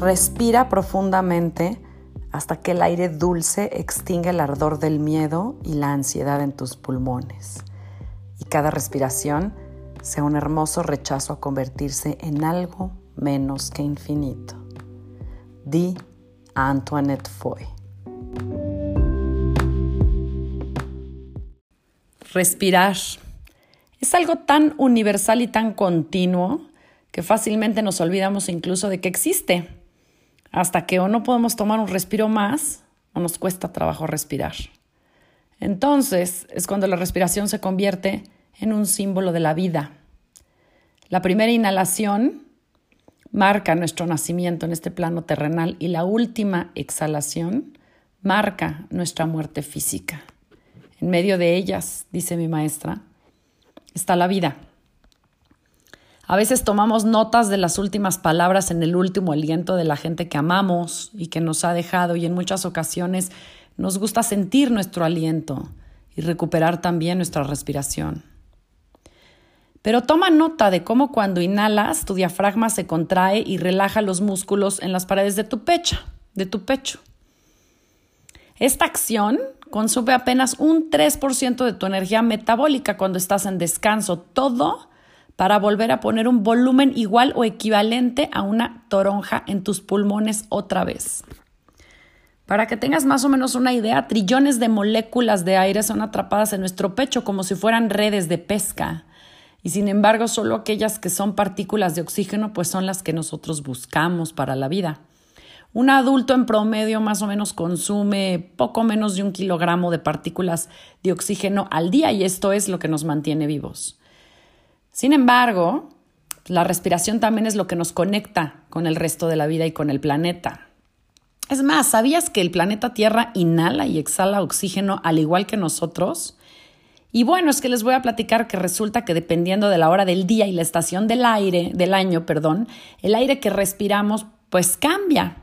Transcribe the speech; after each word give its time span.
Respira 0.00 0.68
profundamente 0.68 1.76
hasta 2.30 2.60
que 2.60 2.70
el 2.70 2.82
aire 2.82 3.08
dulce 3.08 3.68
extinga 3.72 4.30
el 4.30 4.38
ardor 4.38 4.78
del 4.78 5.00
miedo 5.00 5.56
y 5.64 5.74
la 5.74 5.92
ansiedad 5.92 6.40
en 6.40 6.52
tus 6.52 6.76
pulmones. 6.76 7.64
Y 8.38 8.44
cada 8.44 8.70
respiración 8.70 9.54
sea 10.00 10.22
un 10.22 10.36
hermoso 10.36 10.84
rechazo 10.84 11.32
a 11.32 11.40
convertirse 11.40 12.16
en 12.20 12.44
algo 12.44 12.92
menos 13.16 13.72
que 13.72 13.82
infinito. 13.82 14.54
Di 15.64 15.96
a 16.54 16.70
Antoinette 16.70 17.28
Foy. 17.28 17.66
Respirar 22.32 22.96
es 23.98 24.14
algo 24.14 24.36
tan 24.36 24.74
universal 24.78 25.42
y 25.42 25.48
tan 25.48 25.74
continuo 25.74 26.60
que 27.10 27.24
fácilmente 27.24 27.82
nos 27.82 28.00
olvidamos 28.00 28.48
incluso 28.48 28.88
de 28.88 29.00
que 29.00 29.08
existe 29.08 29.77
hasta 30.50 30.86
que 30.86 31.00
o 31.00 31.08
no 31.08 31.22
podemos 31.22 31.56
tomar 31.56 31.80
un 31.80 31.88
respiro 31.88 32.28
más 32.28 32.84
o 33.12 33.20
nos 33.20 33.38
cuesta 33.38 33.72
trabajo 33.72 34.06
respirar. 34.06 34.54
Entonces 35.60 36.46
es 36.50 36.66
cuando 36.66 36.86
la 36.86 36.96
respiración 36.96 37.48
se 37.48 37.60
convierte 37.60 38.24
en 38.58 38.72
un 38.72 38.86
símbolo 38.86 39.32
de 39.32 39.40
la 39.40 39.54
vida. 39.54 39.92
La 41.08 41.22
primera 41.22 41.50
inhalación 41.50 42.42
marca 43.32 43.74
nuestro 43.74 44.06
nacimiento 44.06 44.66
en 44.66 44.72
este 44.72 44.90
plano 44.90 45.22
terrenal 45.22 45.76
y 45.78 45.88
la 45.88 46.04
última 46.04 46.70
exhalación 46.74 47.78
marca 48.22 48.86
nuestra 48.90 49.26
muerte 49.26 49.62
física. 49.62 50.22
En 51.00 51.10
medio 51.10 51.38
de 51.38 51.54
ellas, 51.56 52.06
dice 52.10 52.36
mi 52.36 52.48
maestra, 52.48 53.02
está 53.94 54.16
la 54.16 54.26
vida. 54.26 54.56
A 56.30 56.36
veces 56.36 56.62
tomamos 56.62 57.06
notas 57.06 57.48
de 57.48 57.56
las 57.56 57.78
últimas 57.78 58.18
palabras 58.18 58.70
en 58.70 58.82
el 58.82 58.96
último 58.96 59.32
aliento 59.32 59.76
de 59.76 59.84
la 59.84 59.96
gente 59.96 60.28
que 60.28 60.36
amamos 60.36 61.10
y 61.14 61.28
que 61.28 61.40
nos 61.40 61.64
ha 61.64 61.72
dejado 61.72 62.16
y 62.16 62.26
en 62.26 62.34
muchas 62.34 62.66
ocasiones 62.66 63.32
nos 63.78 63.96
gusta 63.96 64.22
sentir 64.22 64.70
nuestro 64.70 65.06
aliento 65.06 65.70
y 66.14 66.20
recuperar 66.20 66.82
también 66.82 67.16
nuestra 67.16 67.44
respiración. 67.44 68.24
Pero 69.80 70.02
toma 70.02 70.28
nota 70.28 70.70
de 70.70 70.84
cómo 70.84 71.12
cuando 71.12 71.40
inhalas 71.40 72.04
tu 72.04 72.12
diafragma 72.12 72.68
se 72.68 72.86
contrae 72.86 73.42
y 73.46 73.56
relaja 73.56 74.02
los 74.02 74.20
músculos 74.20 74.82
en 74.82 74.92
las 74.92 75.06
paredes 75.06 75.34
de 75.34 75.44
tu 75.44 75.60
pecho, 75.60 75.96
de 76.34 76.44
tu 76.44 76.66
pecho. 76.66 77.00
Esta 78.56 78.84
acción 78.84 79.38
consume 79.70 80.12
apenas 80.12 80.56
un 80.58 80.90
3% 80.90 81.64
de 81.64 81.72
tu 81.72 81.86
energía 81.86 82.20
metabólica 82.20 82.98
cuando 82.98 83.16
estás 83.16 83.46
en 83.46 83.56
descanso. 83.56 84.18
Todo 84.18 84.90
para 85.38 85.60
volver 85.60 85.92
a 85.92 86.00
poner 86.00 86.26
un 86.26 86.42
volumen 86.42 86.92
igual 86.96 87.32
o 87.36 87.44
equivalente 87.44 88.28
a 88.32 88.42
una 88.42 88.82
toronja 88.88 89.44
en 89.46 89.62
tus 89.62 89.80
pulmones 89.80 90.46
otra 90.48 90.82
vez. 90.82 91.22
Para 92.44 92.66
que 92.66 92.76
tengas 92.76 93.04
más 93.04 93.24
o 93.24 93.28
menos 93.28 93.54
una 93.54 93.72
idea, 93.72 94.08
trillones 94.08 94.58
de 94.58 94.68
moléculas 94.68 95.44
de 95.44 95.56
aire 95.56 95.84
son 95.84 96.02
atrapadas 96.02 96.52
en 96.54 96.58
nuestro 96.58 96.96
pecho 96.96 97.22
como 97.22 97.44
si 97.44 97.54
fueran 97.54 97.88
redes 97.88 98.28
de 98.28 98.38
pesca. 98.38 99.04
Y 99.62 99.68
sin 99.68 99.86
embargo, 99.86 100.26
solo 100.26 100.56
aquellas 100.56 100.98
que 100.98 101.08
son 101.08 101.36
partículas 101.36 101.94
de 101.94 102.00
oxígeno 102.00 102.52
pues 102.52 102.66
son 102.66 102.84
las 102.84 103.04
que 103.04 103.12
nosotros 103.12 103.62
buscamos 103.62 104.32
para 104.32 104.56
la 104.56 104.66
vida. 104.66 104.98
Un 105.72 105.88
adulto 105.88 106.34
en 106.34 106.46
promedio 106.46 107.00
más 107.00 107.22
o 107.22 107.28
menos 107.28 107.52
consume 107.52 108.50
poco 108.56 108.82
menos 108.82 109.14
de 109.14 109.22
un 109.22 109.30
kilogramo 109.30 109.92
de 109.92 110.00
partículas 110.00 110.68
de 111.04 111.12
oxígeno 111.12 111.68
al 111.70 111.92
día 111.92 112.10
y 112.10 112.24
esto 112.24 112.50
es 112.50 112.68
lo 112.68 112.80
que 112.80 112.88
nos 112.88 113.04
mantiene 113.04 113.46
vivos. 113.46 113.98
Sin 114.98 115.12
embargo, 115.12 115.90
la 116.48 116.64
respiración 116.64 117.20
también 117.20 117.46
es 117.46 117.54
lo 117.54 117.68
que 117.68 117.76
nos 117.76 117.92
conecta 117.92 118.64
con 118.68 118.84
el 118.88 118.96
resto 118.96 119.28
de 119.28 119.36
la 119.36 119.46
vida 119.46 119.64
y 119.64 119.70
con 119.70 119.90
el 119.90 120.00
planeta. 120.00 120.66
Es 121.48 121.62
más, 121.62 121.86
¿sabías 121.86 122.30
que 122.30 122.40
el 122.40 122.50
planeta 122.50 122.94
Tierra 122.94 123.30
inhala 123.34 123.86
y 123.86 124.00
exhala 124.00 124.42
oxígeno 124.42 125.00
al 125.04 125.20
igual 125.20 125.46
que 125.46 125.56
nosotros? 125.56 126.36
Y 127.12 127.22
bueno, 127.22 127.48
es 127.48 127.60
que 127.60 127.68
les 127.68 127.84
voy 127.84 127.94
a 127.94 128.02
platicar 128.02 128.48
que 128.48 128.56
resulta 128.56 129.04
que 129.04 129.14
dependiendo 129.14 129.68
de 129.68 129.78
la 129.78 129.88
hora 129.88 130.04
del 130.04 130.26
día 130.26 130.48
y 130.48 130.52
la 130.52 130.62
estación 130.62 131.06
del 131.06 131.24
aire, 131.24 131.70
del 131.74 131.94
año, 131.94 132.26
perdón, 132.26 132.66
el 133.00 133.14
aire 133.14 133.38
que 133.38 133.50
respiramos 133.50 134.26
pues 134.50 134.76
cambia. 134.76 135.36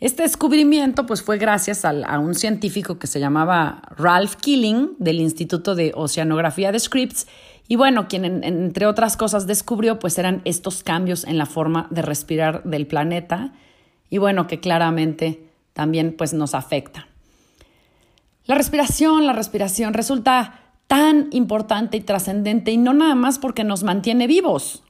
Este 0.00 0.22
descubrimiento 0.22 1.06
pues 1.06 1.22
fue 1.22 1.38
gracias 1.38 1.86
a, 1.86 1.88
a 1.88 2.18
un 2.18 2.34
científico 2.34 2.98
que 2.98 3.06
se 3.06 3.20
llamaba 3.20 3.80
Ralph 3.96 4.34
Killing 4.34 4.96
del 4.98 5.20
Instituto 5.20 5.74
de 5.74 5.92
Oceanografía 5.94 6.70
de 6.70 6.78
Scripps 6.78 7.26
y 7.68 7.76
bueno, 7.76 8.08
quien 8.08 8.44
entre 8.44 8.86
otras 8.86 9.16
cosas 9.16 9.46
descubrió 9.46 9.98
pues 9.98 10.18
eran 10.18 10.42
estos 10.44 10.82
cambios 10.82 11.24
en 11.24 11.38
la 11.38 11.46
forma 11.46 11.88
de 11.90 12.02
respirar 12.02 12.62
del 12.64 12.86
planeta 12.86 13.52
y 14.08 14.18
bueno, 14.18 14.46
que 14.46 14.60
claramente 14.60 15.42
también 15.72 16.14
pues 16.16 16.32
nos 16.32 16.54
afecta. 16.54 17.08
La 18.44 18.54
respiración, 18.54 19.26
la 19.26 19.32
respiración 19.32 19.94
resulta 19.94 20.60
tan 20.86 21.28
importante 21.32 21.96
y 21.96 22.00
trascendente 22.00 22.70
y 22.70 22.76
no 22.76 22.92
nada 22.92 23.16
más 23.16 23.40
porque 23.40 23.64
nos 23.64 23.82
mantiene 23.82 24.28
vivos, 24.28 24.84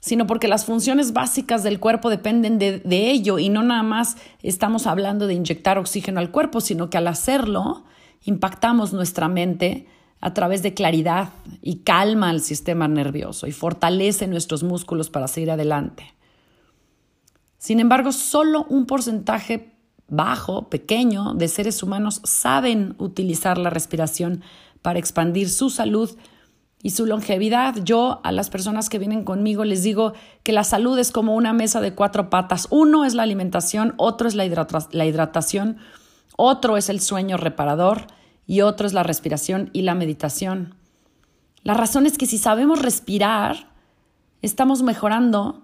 sino 0.00 0.26
porque 0.26 0.48
las 0.48 0.64
funciones 0.64 1.12
básicas 1.12 1.62
del 1.62 1.78
cuerpo 1.78 2.10
dependen 2.10 2.58
de, 2.58 2.80
de, 2.80 3.10
ello 3.10 3.38
y 3.38 3.48
no 3.48 3.62
nada 3.62 3.84
más 3.84 4.16
estamos 4.42 4.88
hablando 4.88 5.28
de 5.28 5.34
inyectar 5.34 5.78
oxígeno 5.78 6.18
al 6.18 6.32
cuerpo, 6.32 6.60
sino 6.60 6.90
que 6.90 6.98
al 6.98 7.06
hacerlo 7.06 7.84
impactamos 8.24 8.92
nuestra 8.92 9.28
mente, 9.28 9.86
a 10.20 10.34
través 10.34 10.62
de 10.62 10.74
claridad 10.74 11.30
y 11.62 11.78
calma 11.78 12.30
al 12.30 12.40
sistema 12.40 12.88
nervioso 12.88 13.46
y 13.46 13.52
fortalece 13.52 14.26
nuestros 14.26 14.62
músculos 14.62 15.10
para 15.10 15.28
seguir 15.28 15.50
adelante. 15.50 16.14
Sin 17.58 17.80
embargo, 17.80 18.12
solo 18.12 18.66
un 18.68 18.86
porcentaje 18.86 19.74
bajo, 20.08 20.68
pequeño, 20.68 21.34
de 21.34 21.48
seres 21.48 21.82
humanos 21.82 22.20
saben 22.24 22.94
utilizar 22.98 23.58
la 23.58 23.70
respiración 23.70 24.42
para 24.82 24.98
expandir 24.98 25.48
su 25.48 25.70
salud 25.70 26.10
y 26.82 26.90
su 26.90 27.06
longevidad. 27.06 27.76
Yo 27.84 28.20
a 28.24 28.32
las 28.32 28.50
personas 28.50 28.88
que 28.88 28.98
vienen 28.98 29.24
conmigo 29.24 29.64
les 29.64 29.82
digo 29.82 30.14
que 30.42 30.52
la 30.52 30.64
salud 30.64 30.98
es 30.98 31.12
como 31.12 31.34
una 31.34 31.52
mesa 31.52 31.80
de 31.80 31.94
cuatro 31.94 32.30
patas. 32.30 32.66
Uno 32.70 33.04
es 33.04 33.14
la 33.14 33.22
alimentación, 33.22 33.94
otro 33.98 34.28
es 34.28 34.34
la, 34.34 34.44
hidratación, 34.44 35.78
otro 36.36 36.76
es 36.76 36.88
el 36.88 37.00
sueño 37.00 37.36
reparador 37.36 38.06
y 38.50 38.62
otro 38.62 38.88
es 38.88 38.92
la 38.92 39.04
respiración 39.04 39.70
y 39.72 39.82
la 39.82 39.94
meditación. 39.94 40.74
La 41.62 41.74
razón 41.74 42.04
es 42.04 42.18
que 42.18 42.26
si 42.26 42.36
sabemos 42.36 42.82
respirar, 42.82 43.68
estamos 44.42 44.82
mejorando 44.82 45.62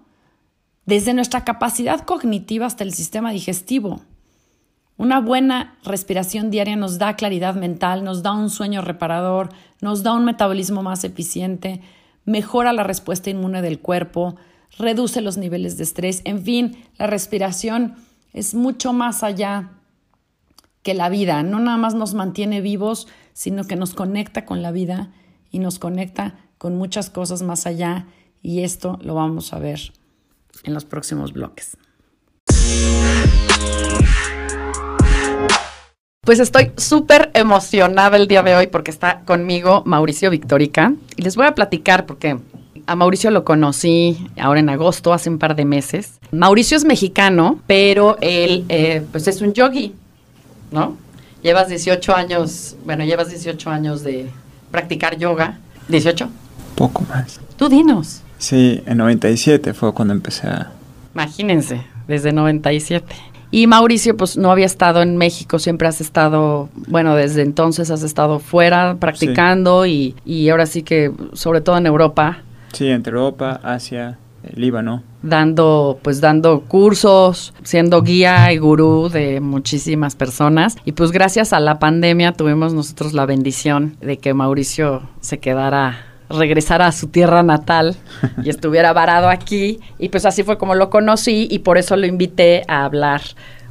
desde 0.85 1.13
nuestra 1.13 1.43
capacidad 1.43 2.05
cognitiva 2.05 2.65
hasta 2.65 2.85
el 2.85 2.93
sistema 2.93 3.31
digestivo. 3.31 4.03
Una 4.95 5.19
buena 5.19 5.77
respiración 5.83 6.49
diaria 6.49 6.77
nos 6.77 6.97
da 6.97 7.17
claridad 7.17 7.55
mental, 7.55 8.05
nos 8.05 8.23
da 8.23 8.31
un 8.31 8.49
sueño 8.49 8.79
reparador, 8.79 9.49
nos 9.81 10.01
da 10.01 10.13
un 10.13 10.23
metabolismo 10.23 10.81
más 10.81 11.03
eficiente, 11.03 11.81
mejora 12.23 12.71
la 12.71 12.83
respuesta 12.83 13.29
inmune 13.29 13.61
del 13.61 13.81
cuerpo, 13.81 14.37
reduce 14.79 15.19
los 15.19 15.35
niveles 15.35 15.75
de 15.75 15.83
estrés, 15.83 16.21
en 16.23 16.41
fin, 16.41 16.85
la 16.97 17.07
respiración 17.07 17.95
es 18.31 18.55
mucho 18.55 18.93
más 18.93 19.23
allá 19.23 19.76
que 20.87 20.93
la 20.93 21.09
vida 21.09 21.43
no 21.43 21.59
nada 21.59 21.75
más 21.75 21.95
nos 21.95 22.13
mantiene 22.13 22.61
vivos, 22.61 23.09
sino 23.33 23.65
que 23.65 23.75
nos 23.75 23.93
conecta 23.93 24.45
con 24.45 24.61
la 24.61 24.71
vida 24.71 25.11
y 25.51 25.59
nos 25.59 25.79
conecta 25.79 26.35
con 26.57 26.77
muchas 26.77 27.09
cosas 27.09 27.41
más 27.41 27.67
allá 27.67 28.05
y 28.41 28.61
esto 28.61 28.97
lo 29.01 29.13
vamos 29.13 29.51
a 29.51 29.59
ver 29.59 29.81
en 30.63 30.73
los 30.73 30.85
próximos 30.85 31.33
bloques. 31.33 31.75
Pues 36.21 36.39
estoy 36.39 36.71
súper 36.77 37.31
emocionada 37.33 38.15
el 38.15 38.29
día 38.29 38.41
de 38.41 38.55
hoy 38.55 38.67
porque 38.67 38.89
está 38.89 39.25
conmigo 39.25 39.83
Mauricio 39.85 40.29
Victorica 40.29 40.93
y 41.17 41.21
les 41.21 41.35
voy 41.35 41.47
a 41.47 41.53
platicar 41.53 42.05
porque 42.05 42.39
a 42.85 42.95
Mauricio 42.95 43.29
lo 43.29 43.43
conocí 43.43 44.29
ahora 44.39 44.61
en 44.61 44.69
agosto, 44.69 45.11
hace 45.11 45.29
un 45.29 45.37
par 45.37 45.57
de 45.57 45.65
meses. 45.65 46.21
Mauricio 46.31 46.77
es 46.77 46.85
mexicano, 46.85 47.59
pero 47.67 48.17
él 48.21 48.63
eh, 48.69 49.05
pues 49.11 49.27
es 49.27 49.41
un 49.41 49.51
yogi 49.51 49.93
¿no? 50.71 50.97
Llevas 51.41 51.69
18 51.69 52.15
años, 52.15 52.75
bueno, 52.85 53.03
llevas 53.03 53.29
18 53.29 53.69
años 53.69 54.03
de 54.03 54.29
practicar 54.71 55.17
yoga. 55.17 55.59
¿18? 55.89 56.27
poco 56.77 57.03
más. 57.09 57.41
Tú 57.57 57.67
dinos. 57.67 58.21
Sí, 58.37 58.83
en 58.85 58.97
97 58.99 59.73
fue 59.73 59.93
cuando 59.93 60.13
empecé 60.13 60.47
a... 60.47 60.71
Imagínense, 61.13 61.81
desde 62.07 62.31
97. 62.31 63.13
Y 63.49 63.65
Mauricio, 63.65 64.15
pues 64.15 64.37
no 64.37 64.51
había 64.51 64.67
estado 64.67 65.01
en 65.01 65.17
México, 65.17 65.57
siempre 65.57 65.87
has 65.87 65.99
estado, 66.01 66.69
bueno, 66.87 67.15
desde 67.15 67.41
entonces 67.41 67.89
has 67.89 68.03
estado 68.03 68.39
fuera 68.39 68.97
practicando 68.99 69.85
y, 69.85 70.15
y 70.25 70.49
ahora 70.49 70.65
sí 70.65 70.83
que, 70.83 71.11
sobre 71.33 71.61
todo 71.61 71.77
en 71.77 71.87
Europa. 71.87 72.39
Sí, 72.73 72.89
entre 72.89 73.13
Europa, 73.13 73.59
Asia, 73.63 74.19
Líbano. 74.55 75.03
Dando, 75.21 75.99
pues 76.01 76.21
dando 76.21 76.61
cursos, 76.61 77.53
siendo 77.63 78.01
guía 78.01 78.51
y 78.51 78.57
gurú 78.57 79.09
de 79.09 79.39
muchísimas 79.39 80.15
personas. 80.15 80.77
Y 80.85 80.93
pues 80.93 81.11
gracias 81.11 81.53
a 81.53 81.59
la 81.59 81.79
pandemia 81.79 82.33
tuvimos 82.33 82.73
nosotros 82.73 83.13
la 83.13 83.25
bendición 83.25 83.97
de 84.01 84.17
que 84.17 84.33
Mauricio 84.33 85.03
se 85.21 85.39
quedara 85.39 86.05
regresara 86.29 86.87
a 86.87 86.91
su 86.91 87.07
tierra 87.07 87.43
natal 87.43 87.95
y 88.43 88.49
estuviera 88.49 88.93
varado 88.93 89.29
aquí. 89.29 89.79
Y 89.97 90.09
pues 90.09 90.25
así 90.25 90.43
fue 90.43 90.57
como 90.57 90.75
lo 90.75 90.89
conocí 90.89 91.47
y 91.49 91.59
por 91.59 91.77
eso 91.77 91.95
lo 91.95 92.05
invité 92.05 92.63
a 92.67 92.85
hablar 92.85 93.21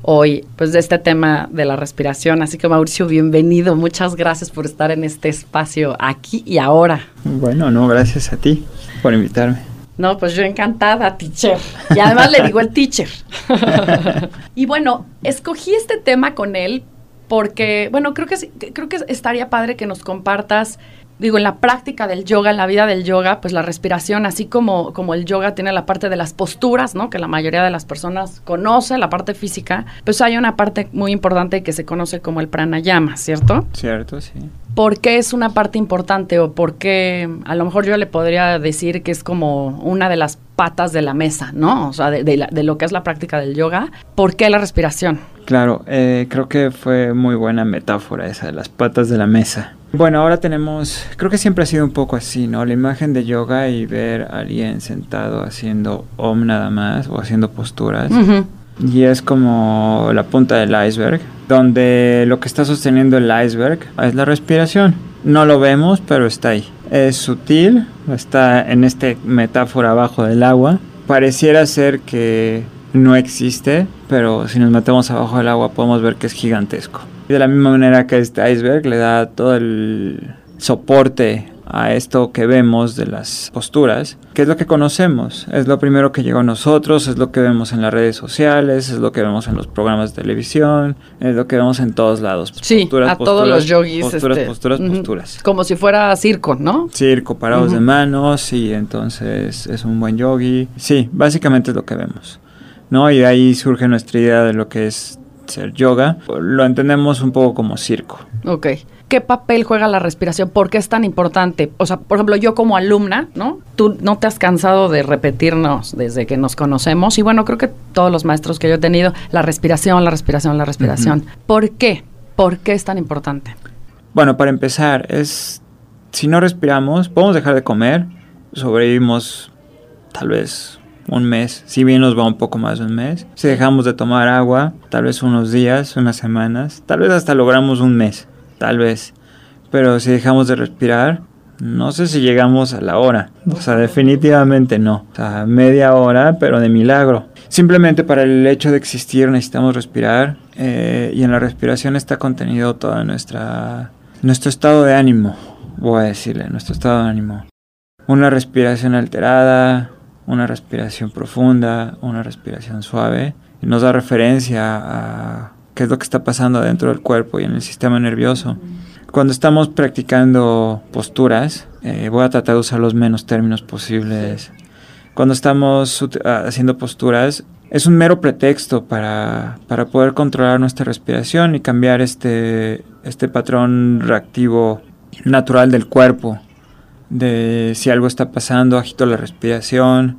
hoy 0.02 0.44
pues 0.56 0.72
de 0.72 0.78
este 0.78 0.98
tema 0.98 1.48
de 1.52 1.64
la 1.64 1.76
respiración. 1.76 2.42
Así 2.42 2.58
que 2.58 2.68
Mauricio, 2.68 3.06
bienvenido. 3.06 3.76
Muchas 3.76 4.16
gracias 4.16 4.50
por 4.50 4.64
estar 4.64 4.90
en 4.90 5.04
este 5.04 5.28
espacio 5.28 5.96
aquí 5.98 6.42
y 6.46 6.58
ahora. 6.58 7.00
Bueno, 7.24 7.70
no, 7.70 7.86
gracias 7.88 8.32
a 8.32 8.36
ti 8.36 8.64
por 9.02 9.12
invitarme. 9.12 9.75
No, 9.98 10.18
pues 10.18 10.34
yo 10.34 10.42
encantada, 10.42 11.16
teacher. 11.16 11.58
Y 11.94 11.98
además 11.98 12.30
le 12.30 12.42
digo 12.42 12.60
el 12.60 12.72
teacher. 12.72 13.08
y 14.54 14.66
bueno, 14.66 15.06
escogí 15.22 15.74
este 15.74 15.98
tema 15.98 16.34
con 16.34 16.54
él 16.54 16.84
porque, 17.28 17.88
bueno, 17.90 18.14
creo 18.14 18.26
que, 18.26 18.36
creo 18.72 18.88
que 18.88 18.98
estaría 19.08 19.50
padre 19.50 19.76
que 19.76 19.86
nos 19.86 20.02
compartas 20.02 20.78
digo, 21.18 21.36
en 21.36 21.42
la 21.42 21.56
práctica 21.56 22.06
del 22.06 22.24
yoga, 22.24 22.50
en 22.50 22.56
la 22.56 22.66
vida 22.66 22.86
del 22.86 23.04
yoga, 23.04 23.40
pues 23.40 23.52
la 23.52 23.62
respiración, 23.62 24.26
así 24.26 24.46
como, 24.46 24.92
como 24.92 25.14
el 25.14 25.24
yoga 25.24 25.54
tiene 25.54 25.72
la 25.72 25.86
parte 25.86 26.08
de 26.08 26.16
las 26.16 26.32
posturas, 26.32 26.94
¿no? 26.94 27.10
Que 27.10 27.18
la 27.18 27.28
mayoría 27.28 27.62
de 27.62 27.70
las 27.70 27.84
personas 27.84 28.40
conoce, 28.44 28.98
la 28.98 29.10
parte 29.10 29.34
física, 29.34 29.86
pues 30.04 30.20
hay 30.20 30.36
una 30.36 30.56
parte 30.56 30.88
muy 30.92 31.12
importante 31.12 31.62
que 31.62 31.72
se 31.72 31.84
conoce 31.84 32.20
como 32.20 32.40
el 32.40 32.48
pranayama, 32.48 33.16
¿cierto? 33.16 33.66
Cierto, 33.72 34.20
sí. 34.20 34.32
¿Por 34.74 35.00
qué 35.00 35.16
es 35.16 35.32
una 35.32 35.50
parte 35.54 35.78
importante 35.78 36.38
o 36.38 36.52
por 36.52 36.74
qué, 36.74 37.30
a 37.46 37.54
lo 37.54 37.64
mejor 37.64 37.86
yo 37.86 37.96
le 37.96 38.04
podría 38.04 38.58
decir 38.58 39.02
que 39.02 39.10
es 39.10 39.24
como 39.24 39.68
una 39.68 40.10
de 40.10 40.16
las 40.16 40.36
patas 40.54 40.92
de 40.92 41.00
la 41.00 41.14
mesa, 41.14 41.50
¿no? 41.54 41.88
O 41.88 41.92
sea, 41.94 42.10
de, 42.10 42.24
de, 42.24 42.62
lo 42.62 42.76
que 42.76 42.84
es 42.84 42.92
la 42.92 43.02
práctica 43.02 43.40
del 43.40 43.54
yoga. 43.54 43.90
¿Por 44.14 44.36
qué 44.36 44.50
la 44.50 44.58
respiración? 44.58 45.20
Claro, 45.46 45.82
eh, 45.86 46.26
creo 46.28 46.48
que 46.48 46.70
fue 46.70 47.14
muy 47.14 47.36
buena 47.36 47.64
metáfora 47.64 48.26
esa 48.26 48.46
de 48.46 48.52
las 48.52 48.68
patas 48.68 49.08
de 49.08 49.16
la 49.16 49.26
mesa. 49.26 49.76
Bueno, 49.96 50.20
ahora 50.20 50.36
tenemos, 50.36 51.06
creo 51.16 51.30
que 51.30 51.38
siempre 51.38 51.62
ha 51.62 51.66
sido 51.66 51.82
un 51.82 51.90
poco 51.90 52.16
así, 52.16 52.46
¿no? 52.46 52.66
La 52.66 52.74
imagen 52.74 53.14
de 53.14 53.24
yoga 53.24 53.70
y 53.70 53.86
ver 53.86 54.24
a 54.30 54.40
alguien 54.40 54.82
sentado 54.82 55.42
haciendo 55.42 56.04
om 56.18 56.44
nada 56.44 56.68
más 56.68 57.08
o 57.08 57.18
haciendo 57.18 57.50
posturas. 57.50 58.12
Y 58.78 59.04
es 59.04 59.22
como 59.22 60.10
la 60.12 60.24
punta 60.24 60.56
del 60.56 60.76
iceberg, 60.86 61.22
donde 61.48 62.24
lo 62.26 62.40
que 62.40 62.46
está 62.46 62.66
sosteniendo 62.66 63.16
el 63.16 63.32
iceberg 63.46 63.78
es 64.02 64.14
la 64.14 64.26
respiración. 64.26 64.94
No 65.24 65.46
lo 65.46 65.60
vemos, 65.60 66.02
pero 66.06 66.26
está 66.26 66.50
ahí. 66.50 66.68
Es 66.90 67.16
sutil, 67.16 67.86
está 68.12 68.70
en 68.70 68.84
esta 68.84 69.06
metáfora 69.24 69.92
abajo 69.92 70.24
del 70.24 70.42
agua. 70.42 70.78
Pareciera 71.06 71.64
ser 71.64 72.00
que 72.00 72.64
no 72.92 73.16
existe, 73.16 73.86
pero 74.10 74.46
si 74.46 74.58
nos 74.58 74.70
metemos 74.70 75.10
abajo 75.10 75.38
del 75.38 75.48
agua 75.48 75.70
podemos 75.70 76.02
ver 76.02 76.16
que 76.16 76.26
es 76.26 76.34
gigantesco. 76.34 77.00
Y 77.28 77.32
de 77.32 77.38
la 77.38 77.48
misma 77.48 77.70
manera 77.70 78.06
que 78.06 78.18
este 78.18 78.50
iceberg 78.50 78.86
le 78.86 78.98
da 78.98 79.26
todo 79.26 79.56
el 79.56 80.34
soporte 80.58 81.52
a 81.66 81.94
esto 81.94 82.30
que 82.30 82.46
vemos 82.46 82.94
de 82.94 83.06
las 83.06 83.50
posturas, 83.52 84.16
que 84.34 84.42
es 84.42 84.48
lo 84.48 84.56
que 84.56 84.66
conocemos, 84.66 85.46
es 85.52 85.66
lo 85.66 85.80
primero 85.80 86.12
que 86.12 86.22
llegó 86.22 86.38
a 86.38 86.42
nosotros, 86.44 87.08
es 87.08 87.18
lo 87.18 87.32
que 87.32 87.40
vemos 87.40 87.72
en 87.72 87.82
las 87.82 87.92
redes 87.92 88.14
sociales, 88.14 88.88
es 88.88 88.98
lo 88.98 89.10
que 89.10 89.22
vemos 89.22 89.48
en 89.48 89.56
los 89.56 89.66
programas 89.66 90.14
de 90.14 90.22
televisión, 90.22 90.96
es 91.18 91.34
lo 91.34 91.48
que 91.48 91.56
vemos 91.56 91.80
en 91.80 91.92
todos 91.92 92.20
lados. 92.20 92.52
Sí, 92.62 92.82
posturas, 92.82 93.10
a 93.10 93.16
todos 93.16 93.48
los 93.48 93.66
yogis. 93.66 94.04
Posturas, 94.04 94.38
este, 94.38 94.48
posturas, 94.48 94.80
posturas. 94.80 95.40
Como 95.42 95.64
si 95.64 95.74
fuera 95.74 96.14
circo, 96.14 96.54
¿no? 96.54 96.88
Circo, 96.92 97.36
parados 97.36 97.72
de 97.72 97.80
manos, 97.80 98.52
y 98.52 98.72
entonces 98.72 99.66
es 99.66 99.84
un 99.84 99.98
buen 99.98 100.16
yogi. 100.16 100.68
Sí, 100.76 101.08
básicamente 101.12 101.72
es 101.72 101.74
lo 101.74 101.84
que 101.84 101.96
vemos. 101.96 102.38
¿no? 102.90 103.10
Y 103.10 103.18
de 103.18 103.26
ahí 103.26 103.54
surge 103.54 103.88
nuestra 103.88 104.20
idea 104.20 104.44
de 104.44 104.52
lo 104.52 104.68
que 104.68 104.86
es 104.86 105.18
ser 105.48 105.72
yoga. 105.72 106.18
Lo 106.38 106.64
entendemos 106.64 107.22
un 107.22 107.32
poco 107.32 107.54
como 107.54 107.76
circo. 107.76 108.18
Ok. 108.44 108.66
¿Qué 109.08 109.20
papel 109.20 109.62
juega 109.62 109.86
la 109.86 110.00
respiración? 110.00 110.50
¿Por 110.50 110.68
qué 110.68 110.78
es 110.78 110.88
tan 110.88 111.04
importante? 111.04 111.70
O 111.76 111.86
sea, 111.86 111.98
por 111.98 112.18
ejemplo, 112.18 112.34
yo 112.34 112.56
como 112.56 112.76
alumna, 112.76 113.28
¿no? 113.36 113.60
Tú 113.76 113.96
no 114.00 114.18
te 114.18 114.26
has 114.26 114.40
cansado 114.40 114.88
de 114.88 115.04
repetirnos 115.04 115.96
desde 115.96 116.26
que 116.26 116.36
nos 116.36 116.56
conocemos 116.56 117.16
y 117.18 117.22
bueno, 117.22 117.44
creo 117.44 117.56
que 117.56 117.70
todos 117.92 118.10
los 118.10 118.24
maestros 118.24 118.58
que 118.58 118.68
yo 118.68 118.74
he 118.74 118.78
tenido, 118.78 119.12
la 119.30 119.42
respiración, 119.42 120.02
la 120.04 120.10
respiración, 120.10 120.58
la 120.58 120.64
respiración. 120.64 121.24
¿Por 121.46 121.70
qué? 121.70 122.02
¿Por 122.34 122.58
qué 122.58 122.72
es 122.72 122.84
tan 122.84 122.98
importante? 122.98 123.54
Bueno, 124.12 124.36
para 124.36 124.50
empezar, 124.50 125.06
es 125.08 125.62
si 126.10 126.26
no 126.26 126.40
respiramos, 126.40 127.08
podemos 127.08 127.34
dejar 127.34 127.54
de 127.54 127.62
comer, 127.62 128.06
sobrevivimos 128.54 129.52
tal 130.12 130.28
vez 130.28 130.75
un 131.08 131.24
mes, 131.24 131.62
si 131.66 131.84
bien 131.84 132.00
nos 132.00 132.18
va 132.18 132.26
un 132.26 132.38
poco 132.38 132.58
más 132.58 132.78
de 132.78 132.86
un 132.86 132.94
mes. 132.94 133.26
Si 133.34 133.48
dejamos 133.48 133.84
de 133.84 133.94
tomar 133.94 134.28
agua, 134.28 134.74
tal 134.90 135.04
vez 135.04 135.22
unos 135.22 135.52
días, 135.52 135.96
unas 135.96 136.16
semanas, 136.16 136.82
tal 136.86 137.00
vez 137.00 137.10
hasta 137.10 137.34
logramos 137.34 137.80
un 137.80 137.96
mes, 137.96 138.28
tal 138.58 138.78
vez. 138.78 139.14
Pero 139.70 140.00
si 140.00 140.10
dejamos 140.10 140.48
de 140.48 140.56
respirar, 140.56 141.22
no 141.60 141.92
sé 141.92 142.06
si 142.06 142.20
llegamos 142.20 142.74
a 142.74 142.80
la 142.80 142.98
hora. 142.98 143.30
O 143.50 143.60
sea, 143.60 143.76
definitivamente 143.76 144.78
no. 144.78 145.06
O 145.12 145.16
sea, 145.16 145.46
media 145.46 145.94
hora, 145.94 146.38
pero 146.38 146.60
de 146.60 146.68
milagro. 146.68 147.28
Simplemente 147.48 148.04
para 148.04 148.22
el 148.22 148.46
hecho 148.46 148.70
de 148.70 148.76
existir 148.76 149.28
necesitamos 149.28 149.74
respirar 149.74 150.36
eh, 150.56 151.12
y 151.14 151.22
en 151.22 151.30
la 151.30 151.38
respiración 151.38 151.96
está 151.96 152.18
contenido 152.18 152.76
todo 152.76 153.02
nuestro 153.04 154.48
estado 154.50 154.82
de 154.84 154.94
ánimo, 154.94 155.36
voy 155.76 156.00
a 156.00 156.04
decirle, 156.04 156.48
nuestro 156.48 156.72
estado 156.72 157.04
de 157.04 157.10
ánimo. 157.10 157.46
Una 158.08 158.30
respiración 158.30 158.94
alterada, 158.94 159.90
una 160.26 160.46
respiración 160.46 161.10
profunda, 161.10 161.96
una 162.00 162.22
respiración 162.22 162.82
suave, 162.82 163.34
nos 163.62 163.82
da 163.82 163.92
referencia 163.92 164.76
a 164.76 165.52
qué 165.74 165.84
es 165.84 165.88
lo 165.88 165.98
que 165.98 166.04
está 166.04 166.24
pasando 166.24 166.60
dentro 166.60 166.88
del 166.88 167.00
cuerpo 167.00 167.40
y 167.40 167.44
en 167.44 167.54
el 167.54 167.62
sistema 167.62 167.98
nervioso. 168.00 168.56
Cuando 169.10 169.32
estamos 169.32 169.68
practicando 169.68 170.82
posturas, 170.92 171.68
eh, 171.82 172.08
voy 172.08 172.24
a 172.24 172.30
tratar 172.30 172.54
de 172.54 172.60
usar 172.60 172.80
los 172.80 172.94
menos 172.94 173.26
términos 173.26 173.62
posibles. 173.62 174.52
Cuando 175.14 175.32
estamos 175.32 176.04
ah, 176.24 176.44
haciendo 176.46 176.76
posturas, 176.78 177.44
es 177.70 177.86
un 177.86 177.96
mero 177.96 178.20
pretexto 178.20 178.84
para, 178.84 179.58
para, 179.66 179.86
poder 179.86 180.14
controlar 180.14 180.60
nuestra 180.60 180.84
respiración 180.84 181.54
y 181.54 181.60
cambiar 181.60 182.00
este, 182.00 182.84
este 183.02 183.28
patrón 183.28 184.00
reactivo 184.00 184.82
natural 185.24 185.70
del 185.70 185.86
cuerpo 185.86 186.38
de 187.10 187.72
si 187.74 187.90
algo 187.90 188.06
está 188.06 188.30
pasando, 188.32 188.78
agito 188.78 189.06
la 189.06 189.16
respiración. 189.16 190.18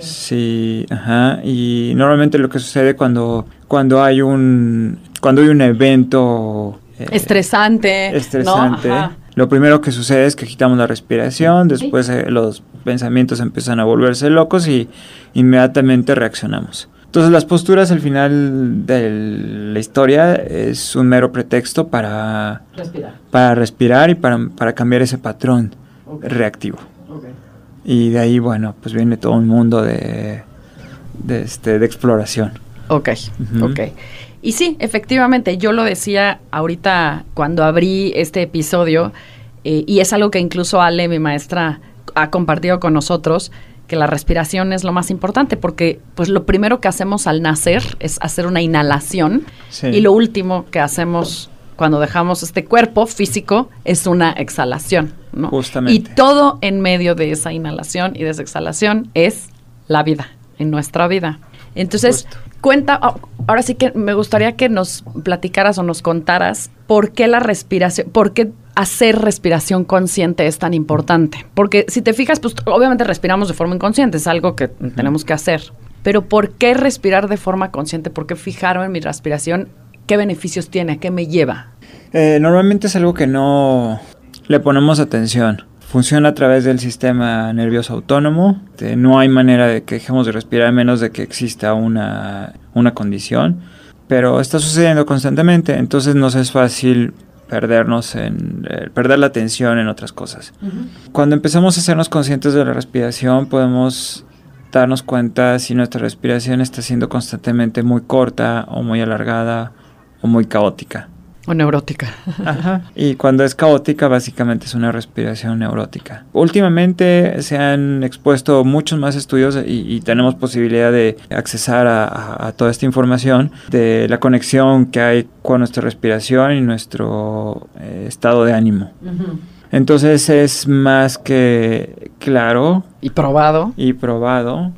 Sí, 0.00 0.86
ajá. 0.90 1.40
Y 1.44 1.92
normalmente 1.96 2.38
lo 2.38 2.48
que 2.48 2.58
sucede 2.58 2.96
cuando, 2.96 3.46
cuando 3.68 4.02
hay 4.02 4.20
un 4.20 4.98
cuando 5.20 5.42
hay 5.42 5.48
un 5.48 5.60
evento 5.60 6.80
eh, 6.98 7.06
estresante, 7.12 8.16
estresante. 8.16 8.90
Lo 9.34 9.48
primero 9.48 9.80
que 9.80 9.92
sucede 9.92 10.26
es 10.26 10.34
que 10.34 10.44
agitamos 10.44 10.78
la 10.78 10.88
respiración, 10.88 11.68
después 11.68 12.08
eh, 12.08 12.28
los 12.28 12.62
pensamientos 12.84 13.38
empiezan 13.38 13.78
a 13.78 13.84
volverse 13.84 14.30
locos 14.30 14.66
y 14.66 14.88
inmediatamente 15.34 16.14
reaccionamos. 16.16 16.88
Entonces 17.04 17.30
las 17.30 17.44
posturas 17.44 17.90
al 17.92 18.00
final 18.00 18.84
de 18.84 19.10
la 19.72 19.78
historia 19.78 20.34
es 20.34 20.96
un 20.96 21.08
mero 21.08 21.32
pretexto 21.32 21.88
para 21.88 22.62
respirar, 22.76 23.14
para 23.30 23.54
respirar 23.54 24.10
y 24.10 24.14
para, 24.14 24.48
para 24.56 24.74
cambiar 24.74 25.02
ese 25.02 25.18
patrón 25.18 25.74
reactivo. 26.20 26.78
Y 27.84 28.10
de 28.10 28.18
ahí, 28.18 28.38
bueno, 28.38 28.74
pues 28.80 28.94
viene 28.94 29.16
todo 29.16 29.32
un 29.32 29.46
mundo 29.46 29.82
de, 29.82 30.42
de, 31.24 31.42
este, 31.42 31.78
de 31.78 31.86
exploración. 31.86 32.52
Ok, 32.88 33.10
ok. 33.62 33.80
Y 34.40 34.52
sí, 34.52 34.76
efectivamente, 34.78 35.58
yo 35.58 35.72
lo 35.72 35.84
decía 35.84 36.40
ahorita 36.50 37.24
cuando 37.34 37.64
abrí 37.64 38.12
este 38.14 38.42
episodio, 38.42 39.12
eh, 39.64 39.84
y 39.86 40.00
es 40.00 40.12
algo 40.12 40.30
que 40.30 40.38
incluso 40.38 40.80
Ale, 40.80 41.08
mi 41.08 41.18
maestra, 41.18 41.80
ha 42.14 42.30
compartido 42.30 42.78
con 42.78 42.92
nosotros, 42.92 43.50
que 43.86 43.96
la 43.96 44.06
respiración 44.06 44.72
es 44.72 44.84
lo 44.84 44.92
más 44.92 45.10
importante, 45.10 45.56
porque 45.56 46.00
pues 46.14 46.28
lo 46.28 46.44
primero 46.44 46.80
que 46.80 46.88
hacemos 46.88 47.26
al 47.26 47.42
nacer 47.42 47.82
es 48.00 48.18
hacer 48.20 48.46
una 48.46 48.60
inhalación, 48.60 49.44
y 49.82 50.00
lo 50.00 50.12
último 50.12 50.66
que 50.70 50.78
hacemos 50.78 51.50
cuando 51.74 51.98
dejamos 52.00 52.42
este 52.42 52.64
cuerpo 52.64 53.06
físico 53.06 53.70
es 53.84 54.06
una 54.06 54.32
exhalación, 54.32 55.14
¿no? 55.32 55.48
Justamente. 55.48 55.94
Y 55.94 56.14
todo 56.14 56.58
en 56.60 56.80
medio 56.80 57.14
de 57.14 57.30
esa 57.30 57.52
inhalación 57.52 58.12
y 58.14 58.24
de 58.24 58.30
esa 58.30 58.42
exhalación 58.42 59.10
es 59.14 59.48
la 59.86 60.02
vida, 60.02 60.28
en 60.58 60.70
nuestra 60.70 61.08
vida. 61.08 61.40
Entonces, 61.74 62.26
Cuenta, 62.60 62.98
oh, 63.02 63.20
ahora 63.46 63.62
sí 63.62 63.76
que 63.76 63.92
me 63.92 64.14
gustaría 64.14 64.56
que 64.56 64.68
nos 64.68 65.04
platicaras 65.22 65.78
o 65.78 65.84
nos 65.84 66.02
contaras 66.02 66.70
por 66.88 67.12
qué 67.12 67.28
la 67.28 67.38
respiración, 67.38 68.10
por 68.10 68.32
qué 68.32 68.50
hacer 68.74 69.20
respiración 69.20 69.84
consciente 69.84 70.46
es 70.46 70.58
tan 70.58 70.74
importante. 70.74 71.46
Porque 71.54 71.86
si 71.88 72.02
te 72.02 72.14
fijas, 72.14 72.40
pues 72.40 72.56
obviamente 72.64 73.04
respiramos 73.04 73.46
de 73.46 73.54
forma 73.54 73.76
inconsciente, 73.76 74.16
es 74.16 74.26
algo 74.26 74.56
que 74.56 74.66
tenemos 74.66 75.24
que 75.24 75.34
hacer. 75.34 75.72
Pero 76.02 76.22
¿por 76.22 76.50
qué 76.50 76.74
respirar 76.74 77.28
de 77.28 77.36
forma 77.36 77.70
consciente? 77.70 78.10
¿Por 78.10 78.26
qué 78.26 78.34
fijaron 78.34 78.84
en 78.84 78.92
mi 78.92 79.00
respiración? 79.00 79.68
¿Qué 80.06 80.16
beneficios 80.16 80.68
tiene? 80.68 80.94
¿A 80.94 80.96
qué 80.96 81.12
me 81.12 81.28
lleva? 81.28 81.68
Eh, 82.12 82.38
normalmente 82.40 82.88
es 82.88 82.96
algo 82.96 83.14
que 83.14 83.26
no 83.26 84.00
le 84.48 84.60
ponemos 84.60 84.98
atención. 84.98 85.62
Funciona 85.80 86.30
a 86.30 86.34
través 86.34 86.64
del 86.64 86.80
sistema 86.80 87.52
nervioso 87.52 87.94
autónomo. 87.94 88.60
no 88.96 89.18
hay 89.18 89.28
manera 89.28 89.66
de 89.66 89.84
que 89.84 89.96
dejemos 89.96 90.26
de 90.26 90.32
respirar 90.32 90.68
a 90.68 90.72
menos 90.72 91.00
de 91.00 91.10
que 91.10 91.22
exista 91.22 91.72
una, 91.74 92.54
una 92.74 92.92
condición. 92.92 93.60
Pero 94.06 94.40
está 94.40 94.58
sucediendo 94.58 95.04
constantemente, 95.04 95.76
entonces 95.76 96.14
nos 96.14 96.34
es 96.34 96.50
fácil 96.50 97.12
perdernos 97.48 98.14
en 98.14 98.66
eh, 98.68 98.90
perder 98.92 99.18
la 99.18 99.26
atención 99.26 99.78
en 99.78 99.88
otras 99.88 100.12
cosas. 100.12 100.52
Cuando 101.12 101.36
empezamos 101.36 101.76
a 101.76 101.80
hacernos 101.80 102.08
conscientes 102.08 102.54
de 102.54 102.64
la 102.64 102.72
respiración, 102.72 103.46
podemos 103.46 104.24
darnos 104.72 105.02
cuenta 105.02 105.58
si 105.58 105.74
nuestra 105.74 106.00
respiración 106.00 106.60
está 106.60 106.82
siendo 106.82 107.08
constantemente 107.08 107.82
muy 107.82 108.02
corta 108.02 108.66
o 108.68 108.82
muy 108.82 109.00
alargada 109.00 109.72
o 110.22 110.26
muy 110.26 110.46
caótica. 110.46 111.08
O 111.48 111.54
neurótica. 111.54 112.14
Ajá. 112.44 112.82
Y 112.94 113.14
cuando 113.14 113.44
es 113.44 113.54
caótica, 113.54 114.08
básicamente 114.08 114.66
es 114.66 114.74
una 114.74 114.92
respiración 114.92 115.58
neurótica. 115.60 116.24
Últimamente 116.32 117.40
se 117.42 117.56
han 117.56 118.04
expuesto 118.04 118.64
muchos 118.64 118.98
más 118.98 119.16
estudios 119.16 119.58
y, 119.66 120.00
tenemos 120.00 120.34
posibilidad 120.34 120.92
de 120.92 121.16
accesar 121.30 121.86
a, 121.86 122.52
toda 122.56 122.70
esta 122.70 122.86
información 122.86 123.50
de 123.70 124.06
la 124.08 124.20
conexión 124.20 124.86
que 124.86 125.00
hay 125.00 125.28
con 125.42 125.60
nuestra 125.60 125.82
respiración 125.82 126.52
y 126.52 126.60
nuestro 126.60 127.68
eh, 127.80 128.04
estado 128.08 128.44
de 128.44 128.52
ánimo. 128.52 128.90
Entonces 129.70 130.28
es 130.28 130.66
más 130.66 131.18
que 131.18 132.10
claro. 132.18 132.84
Y 133.00 133.10
probado. 133.10 133.72
Y 133.76 133.92
probado 133.94 134.72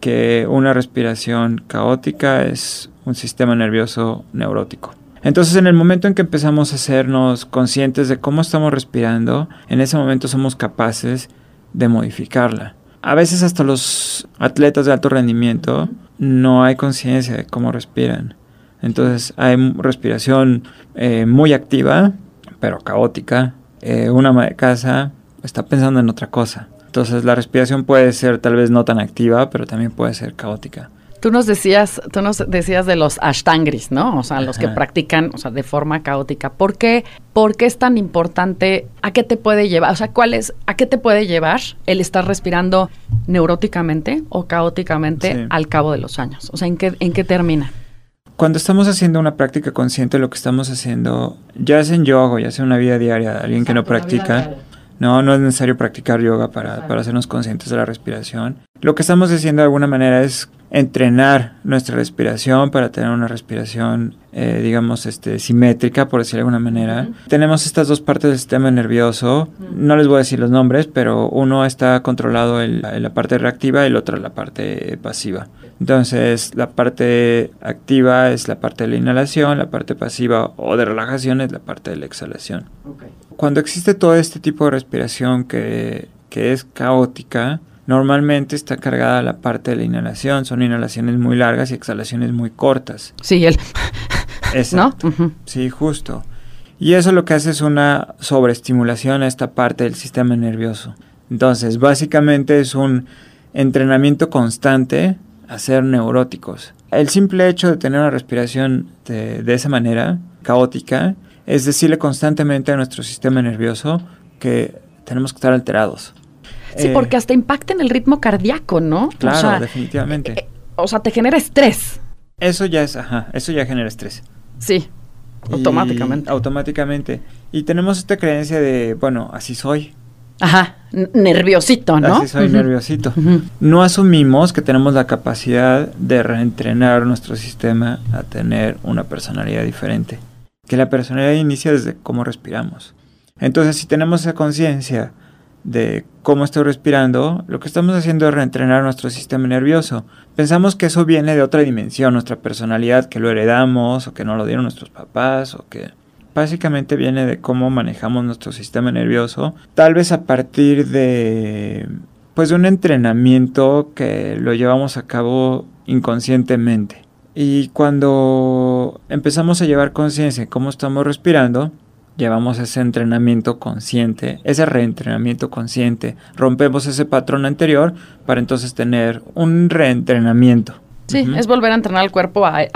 que 0.00 0.46
una 0.48 0.72
respiración 0.72 1.62
caótica 1.66 2.44
es 2.44 2.90
un 3.04 3.14
sistema 3.14 3.54
nervioso 3.54 4.24
neurótico. 4.32 4.92
Entonces 5.22 5.56
en 5.56 5.66
el 5.66 5.74
momento 5.74 6.08
en 6.08 6.14
que 6.14 6.22
empezamos 6.22 6.72
a 6.72 6.76
hacernos 6.76 7.44
conscientes 7.44 8.08
de 8.08 8.18
cómo 8.18 8.40
estamos 8.40 8.72
respirando, 8.72 9.48
en 9.68 9.80
ese 9.80 9.96
momento 9.96 10.28
somos 10.28 10.56
capaces 10.56 11.28
de 11.72 11.88
modificarla. 11.88 12.74
A 13.02 13.14
veces 13.14 13.42
hasta 13.42 13.64
los 13.64 14.28
atletas 14.38 14.86
de 14.86 14.92
alto 14.92 15.08
rendimiento 15.08 15.88
no 16.18 16.64
hay 16.64 16.76
conciencia 16.76 17.36
de 17.36 17.44
cómo 17.44 17.72
respiran. 17.72 18.34
Entonces 18.82 19.34
hay 19.36 19.56
respiración 19.76 20.64
eh, 20.94 21.26
muy 21.26 21.52
activa, 21.52 22.12
pero 22.60 22.78
caótica. 22.78 23.54
Eh, 23.82 24.10
una 24.10 24.30
ama 24.30 24.46
de 24.46 24.56
casa 24.56 25.12
está 25.42 25.66
pensando 25.66 26.00
en 26.00 26.08
otra 26.08 26.28
cosa. 26.28 26.68
Entonces 26.86 27.24
la 27.24 27.34
respiración 27.34 27.84
puede 27.84 28.12
ser 28.12 28.38
tal 28.38 28.56
vez 28.56 28.70
no 28.70 28.84
tan 28.84 28.98
activa, 28.98 29.50
pero 29.50 29.66
también 29.66 29.90
puede 29.90 30.14
ser 30.14 30.34
caótica. 30.34 30.90
Tú 31.20 31.30
nos 31.30 31.46
decías, 31.46 32.00
tú 32.12 32.22
nos 32.22 32.42
decías 32.48 32.86
de 32.86 32.96
los 32.96 33.18
ashtangris, 33.20 33.90
¿no? 33.90 34.18
O 34.18 34.22
sea, 34.22 34.40
los 34.40 34.58
que 34.58 34.68
practican, 34.68 35.30
o 35.34 35.38
sea, 35.38 35.50
de 35.50 35.62
forma 35.62 36.02
caótica. 36.02 36.50
¿Por 36.50 36.78
qué, 36.78 37.04
¿Por 37.32 37.56
qué 37.56 37.66
es 37.66 37.78
tan 37.78 37.98
importante? 37.98 38.86
¿A 39.02 39.12
qué 39.12 39.22
te 39.22 39.36
puede 39.36 39.68
llevar? 39.68 39.92
O 39.92 39.96
sea, 39.96 40.08
¿cuál 40.08 40.34
es, 40.34 40.54
a 40.66 40.74
qué 40.74 40.86
te 40.86 40.98
puede 40.98 41.26
llevar 41.26 41.60
el 41.86 42.00
estar 42.00 42.26
respirando 42.26 42.90
neuróticamente 43.26 44.22
o 44.30 44.46
caóticamente 44.46 45.46
al 45.50 45.68
cabo 45.68 45.92
de 45.92 45.98
los 45.98 46.18
años? 46.18 46.50
O 46.52 46.56
sea, 46.56 46.68
¿en 46.68 46.76
qué, 46.76 46.94
en 46.98 47.12
qué 47.12 47.24
termina? 47.24 47.70
Cuando 48.36 48.56
estamos 48.56 48.88
haciendo 48.88 49.20
una 49.20 49.34
práctica 49.34 49.72
consciente, 49.72 50.18
lo 50.18 50.30
que 50.30 50.36
estamos 50.36 50.70
haciendo, 50.70 51.36
ya 51.54 51.84
sea 51.84 51.96
en 51.96 52.06
yoga, 52.06 52.40
ya 52.40 52.50
sea 52.50 52.64
una 52.64 52.78
vida 52.78 52.98
diaria, 52.98 53.36
alguien 53.36 53.66
que 53.66 53.74
no 53.74 53.84
practica, 53.84 54.54
no, 55.00 55.22
no 55.22 55.34
es 55.34 55.40
necesario 55.40 55.76
practicar 55.76 56.20
yoga 56.20 56.52
para, 56.52 56.86
para 56.86 57.00
hacernos 57.00 57.26
conscientes 57.26 57.70
de 57.70 57.76
la 57.76 57.84
respiración. 57.84 58.58
Lo 58.80 58.94
que 58.94 59.02
estamos 59.02 59.32
haciendo 59.32 59.62
de 59.62 59.64
alguna 59.64 59.86
manera 59.86 60.22
es 60.22 60.48
entrenar 60.70 61.54
nuestra 61.64 61.96
respiración 61.96 62.70
para 62.70 62.92
tener 62.92 63.10
una 63.10 63.26
respiración, 63.26 64.14
eh, 64.32 64.60
digamos, 64.62 65.06
este, 65.06 65.38
simétrica, 65.38 66.08
por 66.08 66.20
decirlo 66.20 66.38
de 66.38 66.40
alguna 66.42 66.58
manera. 66.60 67.08
Tenemos 67.28 67.66
estas 67.66 67.88
dos 67.88 68.00
partes 68.00 68.30
del 68.30 68.38
sistema 68.38 68.70
nervioso, 68.70 69.48
no 69.74 69.96
les 69.96 70.06
voy 70.06 70.16
a 70.16 70.18
decir 70.18 70.38
los 70.38 70.50
nombres, 70.50 70.86
pero 70.86 71.28
uno 71.28 71.64
está 71.64 72.02
controlado 72.02 72.62
en, 72.62 72.82
la 72.82 73.10
parte 73.14 73.38
reactiva 73.38 73.82
y 73.82 73.86
el 73.88 73.96
otro 73.96 74.16
en 74.16 74.22
la 74.22 74.30
parte 74.30 74.98
pasiva. 75.02 75.48
Entonces, 75.80 76.54
la 76.54 76.70
parte 76.70 77.50
activa 77.62 78.30
es 78.30 78.48
la 78.48 78.60
parte 78.60 78.84
de 78.84 78.90
la 78.90 78.96
inhalación, 78.96 79.58
la 79.58 79.70
parte 79.70 79.94
pasiva 79.94 80.52
o 80.56 80.76
de 80.76 80.84
relajación 80.84 81.40
es 81.40 81.52
la 81.52 81.58
parte 81.58 81.90
de 81.90 81.96
la 81.96 82.06
exhalación. 82.06 82.66
Cuando 83.40 83.60
existe 83.60 83.94
todo 83.94 84.14
este 84.16 84.38
tipo 84.38 84.66
de 84.66 84.72
respiración 84.72 85.44
que, 85.44 86.08
que 86.28 86.52
es 86.52 86.64
caótica, 86.64 87.60
Normalmente 87.90 88.54
está 88.54 88.76
cargada 88.76 89.20
la 89.20 89.38
parte 89.38 89.72
de 89.72 89.78
la 89.78 89.82
inhalación, 89.82 90.44
son 90.44 90.62
inhalaciones 90.62 91.18
muy 91.18 91.34
largas 91.34 91.72
y 91.72 91.74
exhalaciones 91.74 92.30
muy 92.30 92.50
cortas. 92.50 93.14
Sí, 93.20 93.44
él. 93.44 93.58
¿No? 94.72 94.94
Sí, 95.44 95.68
justo. 95.70 96.22
Y 96.78 96.92
eso 96.92 97.10
lo 97.10 97.24
que 97.24 97.34
hace 97.34 97.50
es 97.50 97.62
una 97.62 98.14
sobreestimulación 98.20 99.24
a 99.24 99.26
esta 99.26 99.54
parte 99.54 99.82
del 99.82 99.96
sistema 99.96 100.36
nervioso. 100.36 100.94
Entonces, 101.32 101.78
básicamente 101.78 102.60
es 102.60 102.76
un 102.76 103.06
entrenamiento 103.54 104.30
constante 104.30 105.18
a 105.48 105.58
ser 105.58 105.82
neuróticos. 105.82 106.74
El 106.92 107.08
simple 107.08 107.48
hecho 107.48 107.72
de 107.72 107.76
tener 107.76 107.98
una 107.98 108.10
respiración 108.10 108.86
de, 109.04 109.42
de 109.42 109.54
esa 109.54 109.68
manera, 109.68 110.20
caótica, 110.42 111.16
es 111.50 111.64
decirle 111.64 111.98
constantemente 111.98 112.70
a 112.70 112.76
nuestro 112.76 113.02
sistema 113.02 113.42
nervioso 113.42 114.00
que 114.38 114.80
tenemos 115.04 115.32
que 115.32 115.38
estar 115.38 115.52
alterados. 115.52 116.14
Sí, 116.76 116.86
eh, 116.86 116.90
porque 116.94 117.16
hasta 117.16 117.32
impacta 117.32 117.72
en 117.72 117.80
el 117.80 117.90
ritmo 117.90 118.20
cardíaco, 118.20 118.80
¿no? 118.80 119.08
Claro, 119.18 119.58
definitivamente. 119.58 120.32
Eh, 120.32 120.48
o 120.76 120.86
sea, 120.86 121.00
te 121.00 121.10
genera 121.10 121.36
estrés. 121.36 122.00
Eso 122.38 122.66
ya 122.66 122.82
es, 122.82 122.94
ajá, 122.94 123.26
eso 123.32 123.50
ya 123.50 123.66
genera 123.66 123.88
estrés. 123.88 124.22
Sí, 124.58 124.88
automáticamente. 125.50 126.30
automáticamente. 126.30 127.20
Y 127.50 127.64
tenemos 127.64 127.98
esta 127.98 128.16
creencia 128.16 128.60
de, 128.60 128.94
bueno, 128.94 129.28
así 129.32 129.56
soy. 129.56 129.92
Ajá, 130.38 130.76
nerviosito, 130.92 131.98
¿no? 131.98 132.18
Así 132.18 132.28
soy 132.28 132.48
nerviosito. 132.48 133.12
No 133.58 133.82
asumimos 133.82 134.52
que 134.52 134.62
tenemos 134.62 134.94
la 134.94 135.08
capacidad 135.08 135.92
de 135.94 136.22
reentrenar 136.22 137.04
nuestro 137.06 137.34
sistema 137.34 137.98
a 138.12 138.22
tener 138.22 138.78
una 138.84 139.02
personalidad 139.04 139.64
diferente. 139.64 140.20
Que 140.70 140.76
la 140.76 140.88
personalidad 140.88 141.32
inicia 141.32 141.72
desde 141.72 141.96
cómo 142.00 142.22
respiramos. 142.22 142.94
Entonces, 143.40 143.74
si 143.74 143.88
tenemos 143.88 144.20
esa 144.20 144.34
conciencia 144.34 145.10
de 145.64 146.04
cómo 146.22 146.44
estoy 146.44 146.62
respirando, 146.62 147.44
lo 147.48 147.58
que 147.58 147.66
estamos 147.66 147.96
haciendo 147.96 148.28
es 148.28 148.34
reentrenar 148.34 148.84
nuestro 148.84 149.10
sistema 149.10 149.48
nervioso. 149.48 150.06
Pensamos 150.36 150.76
que 150.76 150.86
eso 150.86 151.04
viene 151.04 151.34
de 151.34 151.42
otra 151.42 151.62
dimensión, 151.62 152.12
nuestra 152.12 152.36
personalidad, 152.36 153.06
que 153.06 153.18
lo 153.18 153.28
heredamos 153.30 154.06
o 154.06 154.14
que 154.14 154.24
no 154.24 154.36
lo 154.36 154.46
dieron 154.46 154.62
nuestros 154.62 154.90
papás 154.90 155.56
o 155.56 155.66
que 155.68 155.90
básicamente 156.36 156.94
viene 156.94 157.26
de 157.26 157.40
cómo 157.40 157.68
manejamos 157.68 158.22
nuestro 158.24 158.52
sistema 158.52 158.92
nervioso, 158.92 159.56
tal 159.74 159.94
vez 159.94 160.12
a 160.12 160.22
partir 160.22 160.86
de 160.86 161.88
pues 162.34 162.50
de 162.50 162.54
un 162.54 162.64
entrenamiento 162.64 163.90
que 163.96 164.36
lo 164.36 164.54
llevamos 164.54 164.96
a 164.96 165.08
cabo 165.08 165.66
inconscientemente. 165.86 167.09
Y 167.42 167.68
cuando 167.68 169.00
empezamos 169.08 169.62
a 169.62 169.64
llevar 169.64 169.94
conciencia 169.94 170.44
de 170.44 170.50
cómo 170.50 170.68
estamos 170.68 171.06
respirando, 171.06 171.72
llevamos 172.18 172.58
ese 172.58 172.82
entrenamiento 172.82 173.58
consciente, 173.58 174.40
ese 174.44 174.66
reentrenamiento 174.66 175.48
consciente, 175.48 176.16
rompemos 176.36 176.84
ese 176.84 177.06
patrón 177.06 177.46
anterior 177.46 177.94
para 178.26 178.40
entonces 178.40 178.74
tener 178.74 179.22
un 179.32 179.70
reentrenamiento. 179.70 180.74
Sí, 181.10 181.26
es 181.36 181.46
volver 181.46 181.72
a 181.72 181.74
entrenar 181.74 182.02
al 182.02 182.10
cuerpo 182.10 182.46
a, 182.46 182.66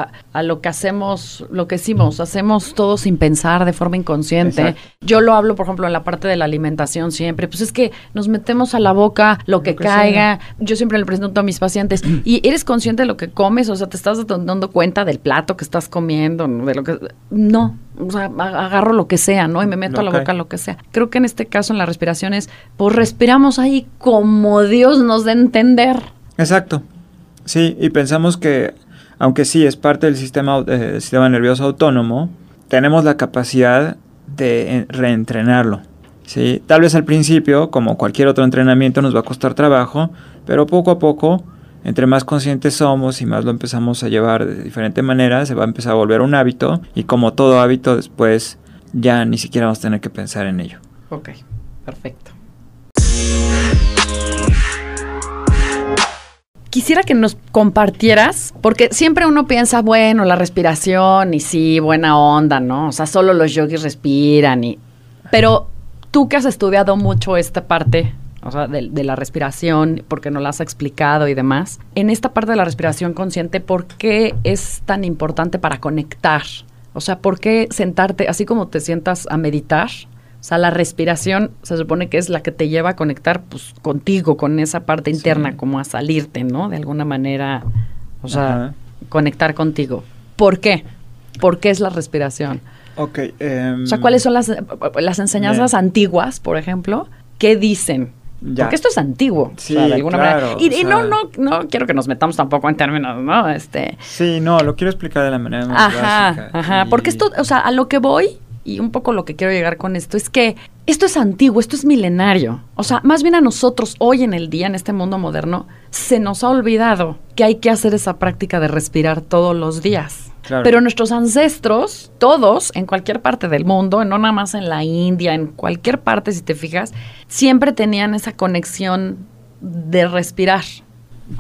lo 0.42 0.60
que 0.60 0.68
hacemos, 0.68 1.44
lo 1.50 1.68
que 1.68 1.76
hicimos, 1.76 2.20
hacemos 2.20 2.74
todo 2.74 2.96
sin 2.96 3.16
pensar 3.16 3.64
de 3.64 3.72
forma 3.72 3.96
inconsciente. 3.96 4.74
Yo 5.00 5.20
lo 5.20 5.34
hablo, 5.34 5.54
por 5.54 5.66
ejemplo, 5.66 5.86
en 5.86 5.92
la 5.92 6.04
parte 6.04 6.28
de 6.28 6.36
la 6.36 6.44
alimentación 6.44 7.12
siempre, 7.12 7.48
pues 7.48 7.60
es 7.60 7.72
que 7.72 7.92
nos 8.14 8.28
metemos 8.28 8.74
a 8.74 8.80
la 8.80 8.92
boca 8.92 9.38
lo 9.46 9.62
que, 9.62 9.74
caiga. 9.74 10.40
Yo 10.58 10.76
siempre 10.76 10.98
le 10.98 11.04
presento 11.04 11.40
a 11.40 11.42
mis 11.42 11.58
pacientes, 11.58 12.02
¿y 12.24 12.46
eres 12.46 12.64
consciente 12.64 13.02
de 13.02 13.06
lo 13.06 13.16
que 13.16 13.30
comes? 13.30 13.68
O 13.68 13.76
sea, 13.76 13.88
¿te 13.88 13.96
estás 13.96 14.26
dando 14.26 14.70
cuenta 14.70 15.04
del 15.04 15.18
plato 15.18 15.56
que 15.56 15.64
estás 15.64 15.88
comiendo? 15.88 16.46
De 16.48 16.74
lo 16.74 16.84
que... 16.84 16.98
No, 17.30 17.76
o 17.98 18.10
sea, 18.10 18.24
agarro 18.24 18.92
lo 18.92 19.06
que 19.06 19.18
sea, 19.18 19.46
¿no? 19.48 19.62
Y 19.62 19.66
me 19.66 19.76
meto 19.76 20.00
a 20.00 20.04
la 20.04 20.10
boca 20.10 20.34
lo 20.34 20.48
que 20.48 20.58
sea. 20.58 20.78
Creo 20.90 21.10
que 21.10 21.18
en 21.18 21.24
este 21.24 21.46
caso, 21.46 21.72
en 21.72 21.78
la 21.78 21.86
respiración 21.86 22.34
es, 22.34 22.50
pues 22.76 22.94
respiramos 22.94 23.58
ahí 23.58 23.86
como 23.98 24.62
Dios 24.62 24.98
nos 25.00 25.24
dé 25.24 25.32
entender. 25.32 26.02
Exacto. 26.38 26.82
Sí, 27.44 27.76
y 27.80 27.90
pensamos 27.90 28.36
que, 28.36 28.74
aunque 29.18 29.44
sí 29.44 29.66
es 29.66 29.76
parte 29.76 30.06
del 30.06 30.16
sistema, 30.16 30.64
eh, 30.66 30.98
sistema 31.00 31.28
nervioso 31.28 31.64
autónomo, 31.64 32.30
tenemos 32.68 33.04
la 33.04 33.16
capacidad 33.16 33.96
de 34.26 34.86
reentrenarlo. 34.88 35.80
¿sí? 36.24 36.62
Tal 36.66 36.80
vez 36.80 36.94
al 36.94 37.04
principio, 37.04 37.70
como 37.70 37.96
cualquier 37.98 38.28
otro 38.28 38.44
entrenamiento, 38.44 39.02
nos 39.02 39.14
va 39.14 39.20
a 39.20 39.24
costar 39.24 39.54
trabajo, 39.54 40.10
pero 40.46 40.66
poco 40.66 40.90
a 40.90 40.98
poco 40.98 41.44
entre 41.84 42.06
más 42.06 42.24
conscientes 42.24 42.74
somos 42.74 43.20
y 43.20 43.26
más 43.26 43.44
lo 43.44 43.50
empezamos 43.50 44.02
a 44.02 44.08
llevar 44.08 44.46
de 44.46 44.62
diferente 44.62 45.02
manera, 45.02 45.44
se 45.44 45.54
va 45.54 45.64
a 45.64 45.66
empezar 45.66 45.92
a 45.92 45.96
volver 45.96 46.22
un 46.22 46.34
hábito 46.34 46.80
y 46.94 47.04
como 47.04 47.34
todo 47.34 47.60
hábito 47.60 47.94
después 47.94 48.58
ya 48.94 49.24
ni 49.26 49.36
siquiera 49.36 49.66
vamos 49.66 49.80
a 49.80 49.82
tener 49.82 50.00
que 50.00 50.10
pensar 50.10 50.46
en 50.46 50.60
ello. 50.60 50.78
Ok, 51.10 51.30
perfecto. 51.84 52.33
Quisiera 56.74 57.04
que 57.04 57.14
nos 57.14 57.36
compartieras, 57.52 58.52
porque 58.60 58.88
siempre 58.90 59.26
uno 59.26 59.46
piensa, 59.46 59.80
bueno, 59.80 60.24
la 60.24 60.34
respiración 60.34 61.32
y 61.32 61.38
sí, 61.38 61.78
buena 61.78 62.18
onda, 62.18 62.58
¿no? 62.58 62.88
O 62.88 62.90
sea, 62.90 63.06
solo 63.06 63.32
los 63.32 63.54
yogis 63.54 63.84
respiran 63.84 64.64
y... 64.64 64.80
Pero 65.30 65.68
tú 66.10 66.28
que 66.28 66.36
has 66.36 66.46
estudiado 66.46 66.96
mucho 66.96 67.36
esta 67.36 67.68
parte, 67.68 68.12
o 68.42 68.50
sea, 68.50 68.66
de, 68.66 69.04
la 69.04 69.14
respiración, 69.14 70.02
porque 70.08 70.32
nos 70.32 70.42
la 70.42 70.48
has 70.48 70.60
explicado 70.60 71.28
y 71.28 71.34
demás, 71.34 71.78
en 71.94 72.10
esta 72.10 72.34
parte 72.34 72.50
de 72.50 72.56
la 72.56 72.64
respiración 72.64 73.12
consciente, 73.12 73.60
¿por 73.60 73.86
qué 73.86 74.34
es 74.42 74.82
tan 74.84 75.04
importante 75.04 75.60
para 75.60 75.78
conectar? 75.78 76.42
O 76.92 77.00
sea, 77.00 77.20
¿por 77.20 77.38
qué 77.38 77.68
sentarte, 77.70 78.26
así 78.26 78.44
como 78.46 78.66
te 78.66 78.80
sientas 78.80 79.28
a 79.30 79.36
meditar, 79.36 79.90
o 80.44 80.46
sea, 80.46 80.58
la 80.58 80.68
respiración 80.68 81.52
se 81.62 81.78
supone 81.78 82.10
que 82.10 82.18
es 82.18 82.28
la 82.28 82.42
que 82.42 82.52
te 82.52 82.68
lleva 82.68 82.90
a 82.90 82.96
conectar 82.96 83.40
pues 83.44 83.72
contigo, 83.80 84.36
con 84.36 84.60
esa 84.60 84.84
parte 84.84 85.10
interna, 85.10 85.52
sí. 85.52 85.56
como 85.56 85.78
a 85.78 85.84
salirte, 85.84 86.44
¿no? 86.44 86.68
De 86.68 86.76
alguna 86.76 87.06
manera, 87.06 87.64
o 88.20 88.28
sea, 88.28 88.54
Ajá. 88.54 88.74
conectar 89.08 89.54
contigo. 89.54 90.04
¿Por 90.36 90.60
qué? 90.60 90.84
¿Por 91.40 91.60
qué 91.60 91.70
es 91.70 91.80
la 91.80 91.88
respiración? 91.88 92.60
Ok. 92.96 93.20
Um, 93.40 93.84
o 93.84 93.86
sea, 93.86 94.02
¿cuáles 94.02 94.22
son 94.22 94.34
las, 94.34 94.52
las 95.00 95.18
enseñanzas 95.18 95.72
bien. 95.72 95.86
antiguas, 95.86 96.40
por 96.40 96.58
ejemplo? 96.58 97.08
¿Qué 97.38 97.56
dicen? 97.56 98.12
Ya. 98.42 98.64
Porque 98.64 98.76
esto 98.76 98.88
es 98.88 98.98
antiguo, 98.98 99.54
sí, 99.56 99.74
o 99.74 99.78
sea, 99.78 99.88
de 99.88 99.94
alguna 99.94 100.18
claro, 100.18 100.46
manera. 100.48 100.62
Y, 100.62 100.68
o 100.68 100.72
y 100.72 100.82
sea, 100.82 100.90
no, 100.90 101.04
no, 101.04 101.30
no 101.38 101.68
quiero 101.68 101.86
que 101.86 101.94
nos 101.94 102.06
metamos 102.06 102.36
tampoco 102.36 102.68
en 102.68 102.76
términos, 102.76 103.16
¿no? 103.22 103.48
Este. 103.48 103.96
Sí, 104.02 104.40
no, 104.40 104.60
lo 104.60 104.76
quiero 104.76 104.90
explicar 104.90 105.24
de 105.24 105.30
la 105.30 105.38
manera 105.38 105.64
más 105.64 105.94
ajá, 105.94 106.34
básica. 106.36 106.58
Ajá, 106.58 106.84
y... 106.86 106.90
porque 106.90 107.08
esto, 107.08 107.32
o 107.38 107.44
sea, 107.44 107.60
a 107.60 107.70
lo 107.70 107.88
que 107.88 107.96
voy 107.96 108.40
y 108.64 108.80
un 108.80 108.90
poco 108.90 109.12
lo 109.12 109.24
que 109.24 109.36
quiero 109.36 109.52
llegar 109.52 109.76
con 109.76 109.94
esto 109.94 110.16
es 110.16 110.30
que 110.30 110.56
esto 110.86 111.06
es 111.06 111.16
antiguo, 111.16 111.60
esto 111.60 111.76
es 111.76 111.84
milenario. 111.84 112.62
O 112.74 112.82
sea, 112.82 113.00
más 113.04 113.22
bien 113.22 113.34
a 113.34 113.40
nosotros 113.40 113.94
hoy 113.98 114.22
en 114.22 114.34
el 114.34 114.50
día, 114.50 114.66
en 114.66 114.74
este 114.74 114.92
mundo 114.92 115.18
moderno, 115.18 115.66
se 115.90 116.18
nos 116.18 116.42
ha 116.44 116.50
olvidado 116.50 117.18
que 117.36 117.44
hay 117.44 117.56
que 117.56 117.70
hacer 117.70 117.94
esa 117.94 118.18
práctica 118.18 118.60
de 118.60 118.68
respirar 118.68 119.20
todos 119.20 119.54
los 119.54 119.82
días. 119.82 120.30
Claro. 120.42 120.62
Pero 120.62 120.80
nuestros 120.82 121.10
ancestros, 121.10 122.12
todos, 122.18 122.70
en 122.74 122.84
cualquier 122.84 123.22
parte 123.22 123.48
del 123.48 123.64
mundo, 123.64 124.04
no 124.04 124.18
nada 124.18 124.32
más 124.32 124.54
en 124.54 124.68
la 124.68 124.84
India, 124.84 125.34
en 125.34 125.46
cualquier 125.46 126.00
parte, 126.00 126.32
si 126.32 126.42
te 126.42 126.54
fijas, 126.54 126.92
siempre 127.28 127.72
tenían 127.72 128.14
esa 128.14 128.32
conexión 128.32 129.18
de 129.62 130.06
respirar. 130.06 130.64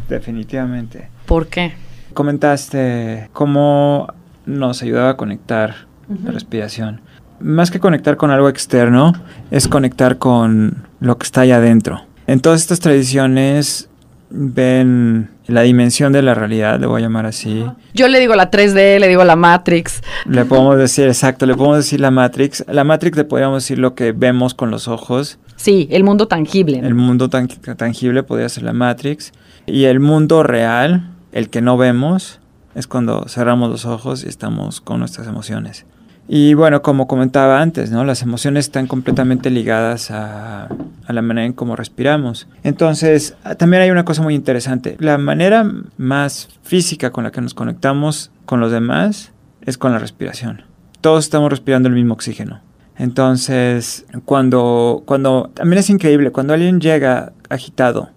Definitivamente. 0.08 1.10
¿Por 1.26 1.48
qué? 1.48 1.74
Comentaste 2.14 3.28
cómo 3.34 4.08
nos 4.46 4.82
ayudaba 4.82 5.10
a 5.10 5.16
conectar 5.18 5.86
uh 6.08 6.14
-huh. 6.14 6.24
la 6.24 6.30
respiración 6.32 7.02
más 7.44 7.70
que 7.70 7.78
conectar 7.78 8.16
con 8.16 8.30
algo 8.30 8.48
externo, 8.48 9.12
es 9.50 9.68
conectar 9.68 10.16
con 10.16 10.86
lo 11.00 11.18
que 11.18 11.24
está 11.24 11.42
allá 11.42 11.56
adentro. 11.56 12.00
En 12.26 12.40
todas 12.40 12.62
estas 12.62 12.80
tradiciones 12.80 13.90
ven 14.30 15.28
la 15.46 15.60
dimensión 15.60 16.12
de 16.14 16.22
la 16.22 16.32
realidad, 16.32 16.80
le 16.80 16.86
voy 16.86 17.02
a 17.02 17.04
llamar 17.04 17.26
así. 17.26 17.66
Yo 17.92 18.08
le 18.08 18.18
digo 18.18 18.34
la 18.34 18.50
3D, 18.50 18.98
le 18.98 19.08
digo 19.08 19.24
la 19.24 19.36
Matrix. 19.36 20.00
Le 20.24 20.44
podemos 20.46 20.78
decir, 20.78 21.06
exacto, 21.06 21.44
le 21.44 21.54
podemos 21.54 21.76
decir 21.76 22.00
la 22.00 22.10
Matrix. 22.10 22.64
La 22.66 22.82
Matrix 22.82 23.18
le 23.18 23.24
podríamos 23.24 23.62
decir 23.62 23.78
lo 23.78 23.94
que 23.94 24.12
vemos 24.12 24.54
con 24.54 24.70
los 24.70 24.88
ojos. 24.88 25.38
Sí, 25.56 25.86
el 25.90 26.02
mundo 26.02 26.26
tangible. 26.26 26.80
¿no? 26.80 26.88
El 26.88 26.94
mundo 26.94 27.28
tan 27.28 27.46
tangible 27.48 28.22
podría 28.22 28.48
ser 28.48 28.62
la 28.62 28.72
Matrix. 28.72 29.32
Y 29.66 29.84
el 29.84 30.00
mundo 30.00 30.42
real, 30.42 31.10
el 31.32 31.50
que 31.50 31.60
no 31.60 31.76
vemos, 31.76 32.40
es 32.74 32.86
cuando 32.86 33.26
cerramos 33.28 33.68
los 33.68 33.84
ojos 33.84 34.24
y 34.24 34.28
estamos 34.28 34.80
con 34.80 34.98
nuestras 34.98 35.26
emociones. 35.28 35.84
Y 36.26 36.54
bueno, 36.54 36.80
como 36.80 37.06
comentaba 37.06 37.60
antes, 37.60 37.90
¿no? 37.90 38.04
Las 38.04 38.22
emociones 38.22 38.66
están 38.66 38.86
completamente 38.86 39.50
ligadas 39.50 40.10
a, 40.10 40.68
a, 41.06 41.12
la 41.12 41.22
manera 41.22 41.46
en 41.46 41.52
cómo 41.52 41.76
respiramos. 41.76 42.48
Entonces, 42.62 43.36
también 43.58 43.82
hay 43.82 43.90
una 43.90 44.06
cosa 44.06 44.22
muy 44.22 44.34
interesante. 44.34 44.96
La 45.00 45.18
manera 45.18 45.70
más 45.98 46.48
física 46.62 47.10
con 47.10 47.24
la 47.24 47.30
que 47.30 47.42
nos 47.42 47.52
conectamos 47.52 48.30
con 48.46 48.60
los 48.60 48.72
demás 48.72 49.32
es 49.66 49.76
con 49.76 49.92
la 49.92 49.98
respiración. 49.98 50.62
Todos 51.02 51.24
estamos 51.24 51.50
respirando 51.50 51.88
el 51.88 51.94
mismo 51.94 52.14
oxígeno. 52.14 52.60
Entonces, 52.96 54.06
cuando, 54.24 55.02
cuando, 55.04 55.50
también 55.52 55.80
es 55.80 55.90
increíble, 55.90 56.30
cuando 56.30 56.54
alguien 56.54 56.80
llega 56.80 57.32
agitado, 57.50 58.10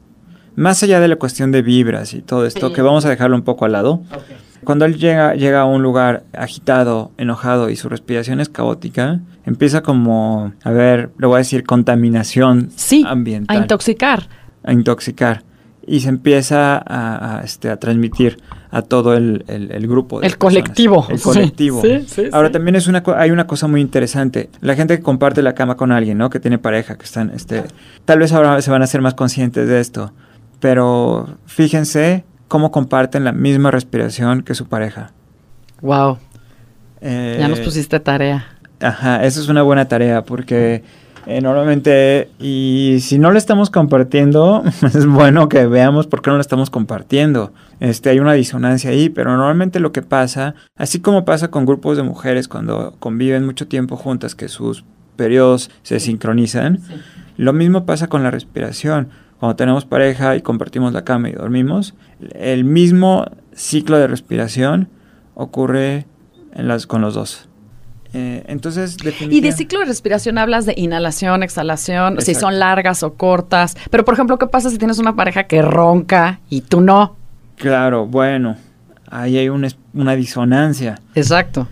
más 0.55 0.81
allá 0.83 0.99
de 0.99 1.07
la 1.07 1.15
cuestión 1.17 1.51
de 1.51 1.61
vibras 1.61 2.13
y 2.13 2.21
todo 2.21 2.45
esto, 2.45 2.69
sí. 2.69 2.73
que 2.73 2.81
vamos 2.81 3.05
a 3.05 3.09
dejarlo 3.09 3.35
un 3.35 3.43
poco 3.43 3.65
al 3.65 3.73
lado, 3.73 4.03
okay. 4.11 4.37
Cuando 4.63 4.85
él 4.85 4.97
llega, 4.97 5.33
llega 5.35 5.61
a 5.61 5.65
un 5.65 5.81
lugar 5.81 6.23
agitado, 6.33 7.11
enojado 7.17 7.69
y 7.69 7.75
su 7.75 7.89
respiración 7.89 8.39
es 8.39 8.49
caótica, 8.49 9.19
empieza 9.45 9.81
como, 9.81 10.53
a 10.63 10.71
ver, 10.71 11.11
le 11.17 11.27
voy 11.27 11.35
a 11.35 11.37
decir 11.39 11.63
contaminación 11.63 12.69
sí, 12.75 13.03
ambiental. 13.07 13.55
A 13.55 13.59
intoxicar. 13.59 14.27
A 14.63 14.73
intoxicar. 14.73 15.43
Y 15.85 16.01
se 16.01 16.09
empieza 16.09 16.77
a, 16.77 17.37
a, 17.39 17.43
este, 17.43 17.69
a 17.69 17.77
transmitir 17.77 18.39
a 18.71 18.81
todo 18.81 19.13
el, 19.15 19.45
el, 19.47 19.71
el 19.71 19.87
grupo. 19.87 20.21
el 20.21 20.37
colectivo. 20.37 21.07
El 21.09 21.21
colectivo. 21.21 21.81
Sí, 21.81 22.03
sí, 22.07 22.23
Ahora 22.33 22.51
también 22.51 22.75
es 22.75 22.87
una, 22.87 23.01
hay 23.15 23.31
una 23.31 23.47
cosa 23.47 23.67
muy 23.67 23.79
interesante. 23.79 24.49
La 24.59 24.75
gente 24.75 24.97
que 24.97 25.03
comparte 25.03 25.41
la 25.41 25.55
cama 25.55 25.77
con 25.77 25.93
alguien, 25.93 26.17
¿no? 26.17 26.29
Que 26.29 26.41
tiene 26.41 26.57
pareja, 26.57 26.97
que 26.97 27.05
están, 27.05 27.31
este, 27.33 27.63
tal 28.03 28.19
vez 28.19 28.33
ahora 28.33 28.61
se 28.61 28.69
van 28.69 28.81
a 28.81 28.87
ser 28.87 29.01
más 29.01 29.13
conscientes 29.13 29.67
de 29.67 29.79
esto. 29.79 30.11
Pero 30.59 31.37
fíjense 31.45 32.25
cómo 32.47 32.71
comparten 32.71 33.23
la 33.23 33.31
misma 33.31 33.71
respiración 33.71 34.43
que 34.43 34.55
su 34.55 34.67
pareja. 34.67 35.11
Wow. 35.81 36.17
Eh, 37.01 37.37
ya 37.39 37.47
nos 37.47 37.59
pusiste 37.59 37.99
tarea. 37.99 38.45
Ajá, 38.79 39.23
eso 39.25 39.41
es 39.41 39.49
una 39.49 39.63
buena 39.63 39.87
tarea 39.87 40.23
porque 40.23 40.83
eh, 41.29 41.41
normalmente, 41.41 42.29
y 42.39 42.99
si 43.01 43.19
no 43.19 43.31
lo 43.31 43.37
estamos 43.37 43.69
compartiendo, 43.69 44.63
es 44.81 45.05
bueno 45.05 45.49
que 45.49 45.65
veamos 45.67 46.07
por 46.07 46.21
qué 46.21 46.29
no 46.29 46.37
lo 46.37 46.41
estamos 46.41 46.69
compartiendo. 46.69 47.51
Este, 47.81 48.09
hay 48.09 48.19
una 48.19 48.31
disonancia 48.33 48.91
ahí, 48.91 49.09
pero 49.09 49.35
normalmente 49.35 49.81
lo 49.81 49.91
que 49.91 50.01
pasa, 50.01 50.55
así 50.77 51.01
como 51.01 51.25
pasa 51.25 51.49
con 51.49 51.65
grupos 51.65 51.97
de 51.97 52.03
mujeres 52.03 52.47
cuando 52.47 52.95
conviven 52.99 53.45
mucho 53.45 53.67
tiempo 53.67 53.97
juntas, 53.97 54.35
que 54.35 54.47
sus 54.47 54.85
periodos 55.17 55.69
se 55.83 55.99
sincronizan, 55.99 56.79
sí. 56.79 56.93
lo 57.35 57.51
mismo 57.51 57.85
pasa 57.85 58.07
con 58.07 58.23
la 58.23 58.31
respiración 58.31 59.09
cuando 59.39 59.55
tenemos 59.55 59.85
pareja 59.85 60.35
y 60.35 60.41
compartimos 60.41 60.93
la 60.93 61.03
cama 61.03 61.29
y 61.29 61.33
dormimos, 61.33 61.93
el 62.33 62.63
mismo 62.63 63.25
ciclo 63.53 63.97
de 63.97 64.07
respiración 64.07 64.89
ocurre 65.35 66.05
en 66.53 66.67
las, 66.67 66.87
con 66.87 67.01
los 67.01 67.13
dos. 67.13 67.47
Eh, 68.13 68.43
entonces, 68.47 68.97
Y 69.29 69.41
de 69.41 69.51
ciclo 69.51 69.79
de 69.79 69.85
respiración 69.85 70.37
hablas 70.37 70.65
de 70.65 70.73
inhalación, 70.77 71.43
exhalación, 71.43 72.13
Exacto. 72.13 72.25
si 72.25 72.35
son 72.35 72.57
largas 72.57 73.03
o 73.03 73.13
cortas. 73.13 73.77
Pero, 73.91 74.05
por 74.05 74.13
ejemplo, 74.13 74.39
¿qué 74.39 74.47
pasa 74.47 74.69
si 74.69 74.77
tienes 74.77 74.97
una 74.97 75.15
pareja 75.15 75.43
que 75.43 75.61
ronca 75.61 76.39
y 76.49 76.61
tú 76.61 76.81
no? 76.81 77.15
Claro, 77.57 78.07
bueno, 78.07 78.55
ahí 79.09 79.37
hay 79.37 79.49
una, 79.49 79.67
una 79.93 80.15
disonancia. 80.15 80.99
Exacto 81.15 81.67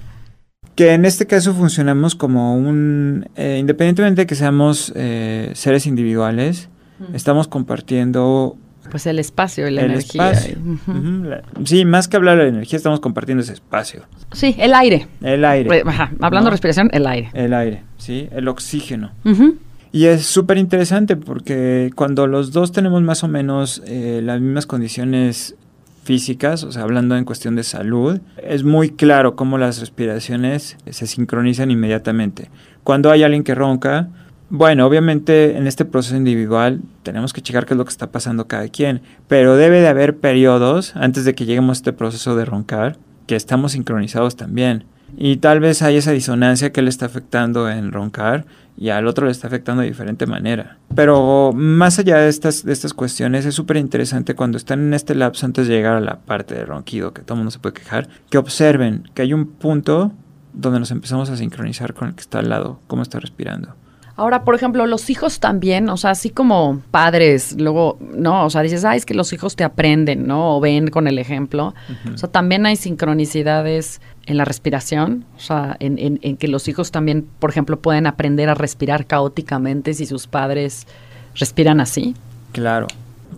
que 0.75 0.91
en 0.91 1.05
este 1.05 1.25
caso 1.25 1.53
funcionamos 1.53 2.15
como 2.15 2.55
un, 2.55 3.29
eh, 3.35 3.57
independientemente 3.59 4.23
de 4.23 4.27
que 4.27 4.35
seamos 4.35 4.91
eh, 4.95 5.51
seres 5.53 5.87
individuales, 5.87 6.69
estamos 7.13 7.47
compartiendo 7.47 8.57
pues 8.91 9.07
el 9.07 9.17
espacio 9.19 9.67
y 9.67 9.71
la 9.71 9.81
el 9.81 9.91
energía. 9.91 10.31
Espacio. 10.31 10.57
Uh 10.63 10.77
-huh. 10.91 11.41
Sí, 11.65 11.85
más 11.85 12.07
que 12.07 12.17
hablar 12.17 12.37
de 12.37 12.43
la 12.43 12.49
energía, 12.49 12.77
estamos 12.77 12.99
compartiendo 12.99 13.43
ese 13.43 13.53
espacio. 13.53 14.03
Sí, 14.31 14.55
el 14.59 14.73
aire. 14.73 15.07
El 15.21 15.43
aire. 15.43 15.83
Ajá. 15.85 16.11
Hablando 16.21 16.41
¿no? 16.41 16.45
de 16.45 16.51
respiración, 16.51 16.89
el 16.93 17.07
aire. 17.07 17.29
El 17.33 17.53
aire, 17.53 17.83
sí, 17.97 18.27
el 18.31 18.47
oxígeno. 18.47 19.11
Uh 19.23 19.29
-huh. 19.29 19.55
Y 19.91 20.05
es 20.05 20.25
súper 20.25 20.57
interesante 20.57 21.15
porque 21.15 21.89
cuando 21.95 22.27
los 22.27 22.51
dos 22.51 22.71
tenemos 22.71 23.01
más 23.01 23.23
o 23.23 23.27
menos 23.27 23.81
eh, 23.87 24.21
las 24.23 24.41
mismas 24.41 24.65
condiciones 24.67 25.55
físicas, 26.03 26.63
o 26.63 26.71
sea, 26.71 26.83
hablando 26.83 27.17
en 27.17 27.23
cuestión 27.25 27.55
de 27.55 27.63
salud, 27.63 28.19
es 28.43 28.63
muy 28.63 28.91
claro 28.91 29.35
cómo 29.35 29.57
las 29.57 29.79
respiraciones 29.79 30.77
se 30.87 31.07
sincronizan 31.07 31.71
inmediatamente. 31.71 32.49
Cuando 32.83 33.09
hay 33.09 33.23
alguien 33.23 33.43
que 33.43 33.55
ronca, 33.55 34.09
bueno, 34.49 34.85
obviamente 34.85 35.57
en 35.57 35.67
este 35.67 35.85
proceso 35.85 36.15
individual 36.15 36.81
tenemos 37.03 37.33
que 37.33 37.41
checar 37.41 37.65
qué 37.65 37.73
es 37.73 37.77
lo 37.77 37.85
que 37.85 37.91
está 37.91 38.11
pasando 38.11 38.47
cada 38.47 38.67
quien, 38.67 39.01
pero 39.27 39.55
debe 39.57 39.81
de 39.81 39.87
haber 39.87 40.17
periodos 40.17 40.95
antes 40.95 41.25
de 41.25 41.33
que 41.33 41.45
lleguemos 41.45 41.77
a 41.77 41.79
este 41.79 41.93
proceso 41.93 42.35
de 42.35 42.45
roncar 42.45 42.97
que 43.27 43.35
estamos 43.35 43.71
sincronizados 43.71 44.35
también. 44.35 44.85
Y 45.17 45.37
tal 45.37 45.61
vez 45.61 45.81
hay 45.81 45.95
esa 45.95 46.11
disonancia 46.11 46.71
que 46.71 46.81
le 46.81 46.89
está 46.89 47.05
afectando 47.05 47.69
en 47.69 47.91
roncar 47.91 48.45
y 48.77 48.89
al 48.89 49.07
otro 49.07 49.25
le 49.25 49.31
está 49.31 49.47
afectando 49.47 49.81
de 49.81 49.87
diferente 49.87 50.25
manera. 50.25 50.77
Pero 50.93 51.53
más 51.53 51.99
allá 51.99 52.17
de 52.17 52.29
estas, 52.29 52.65
de 52.65 52.73
estas 52.73 52.93
cuestiones, 52.93 53.45
es 53.45 53.55
súper 53.55 53.77
interesante 53.77 54.35
cuando 54.35 54.57
están 54.57 54.81
en 54.81 54.93
este 54.93 55.15
lapso 55.15 55.45
antes 55.45 55.67
de 55.67 55.75
llegar 55.75 55.95
a 55.95 56.01
la 56.01 56.19
parte 56.19 56.55
de 56.55 56.65
ronquido, 56.65 57.13
que 57.13 57.21
todo 57.21 57.35
el 57.35 57.39
mundo 57.39 57.51
se 57.51 57.59
puede 57.59 57.73
quejar, 57.73 58.09
que 58.29 58.37
observen 58.37 59.09
que 59.13 59.21
hay 59.21 59.33
un 59.33 59.47
punto 59.47 60.11
donde 60.53 60.79
nos 60.79 60.91
empezamos 60.91 61.29
a 61.29 61.37
sincronizar 61.37 61.93
con 61.93 62.09
el 62.09 62.15
que 62.15 62.21
está 62.21 62.39
al 62.39 62.49
lado, 62.49 62.79
cómo 62.87 63.01
está 63.01 63.19
respirando. 63.19 63.75
Ahora, 64.17 64.45
por 64.45 64.55
ejemplo, 64.55 64.87
los 64.87 65.09
hijos 65.09 65.41
también, 65.41 65.89
o 65.89 65.97
sea, 65.97 66.11
así 66.11 66.29
como 66.29 66.81
padres, 66.89 67.55
luego, 67.59 67.97
no, 67.99 68.45
o 68.45 68.49
sea, 68.49 68.61
dices, 68.61 68.85
ay, 68.85 68.97
es 68.97 69.05
que 69.05 69.13
los 69.13 69.33
hijos 69.33 69.57
te 69.57 69.65
aprenden, 69.65 70.25
¿no? 70.25 70.55
O 70.55 70.61
ven 70.61 70.87
con 70.87 71.07
el 71.07 71.19
ejemplo. 71.19 71.73
O 72.13 72.17
sea, 72.17 72.29
también 72.29 72.65
hay 72.65 72.77
sincronicidades 72.77 73.99
en 74.25 74.37
la 74.37 74.45
respiración, 74.45 75.25
o 75.35 75.39
sea, 75.39 75.75
en, 75.81 75.99
en, 75.99 76.19
en, 76.21 76.37
que 76.37 76.47
los 76.47 76.69
hijos 76.69 76.91
también, 76.91 77.27
por 77.39 77.49
ejemplo, 77.49 77.77
pueden 77.79 78.07
aprender 78.07 78.47
a 78.47 78.53
respirar 78.53 79.05
caóticamente 79.05 79.93
si 79.93 80.05
sus 80.05 80.27
padres 80.27 80.87
respiran 81.35 81.81
así. 81.81 82.15
Claro, 82.53 82.87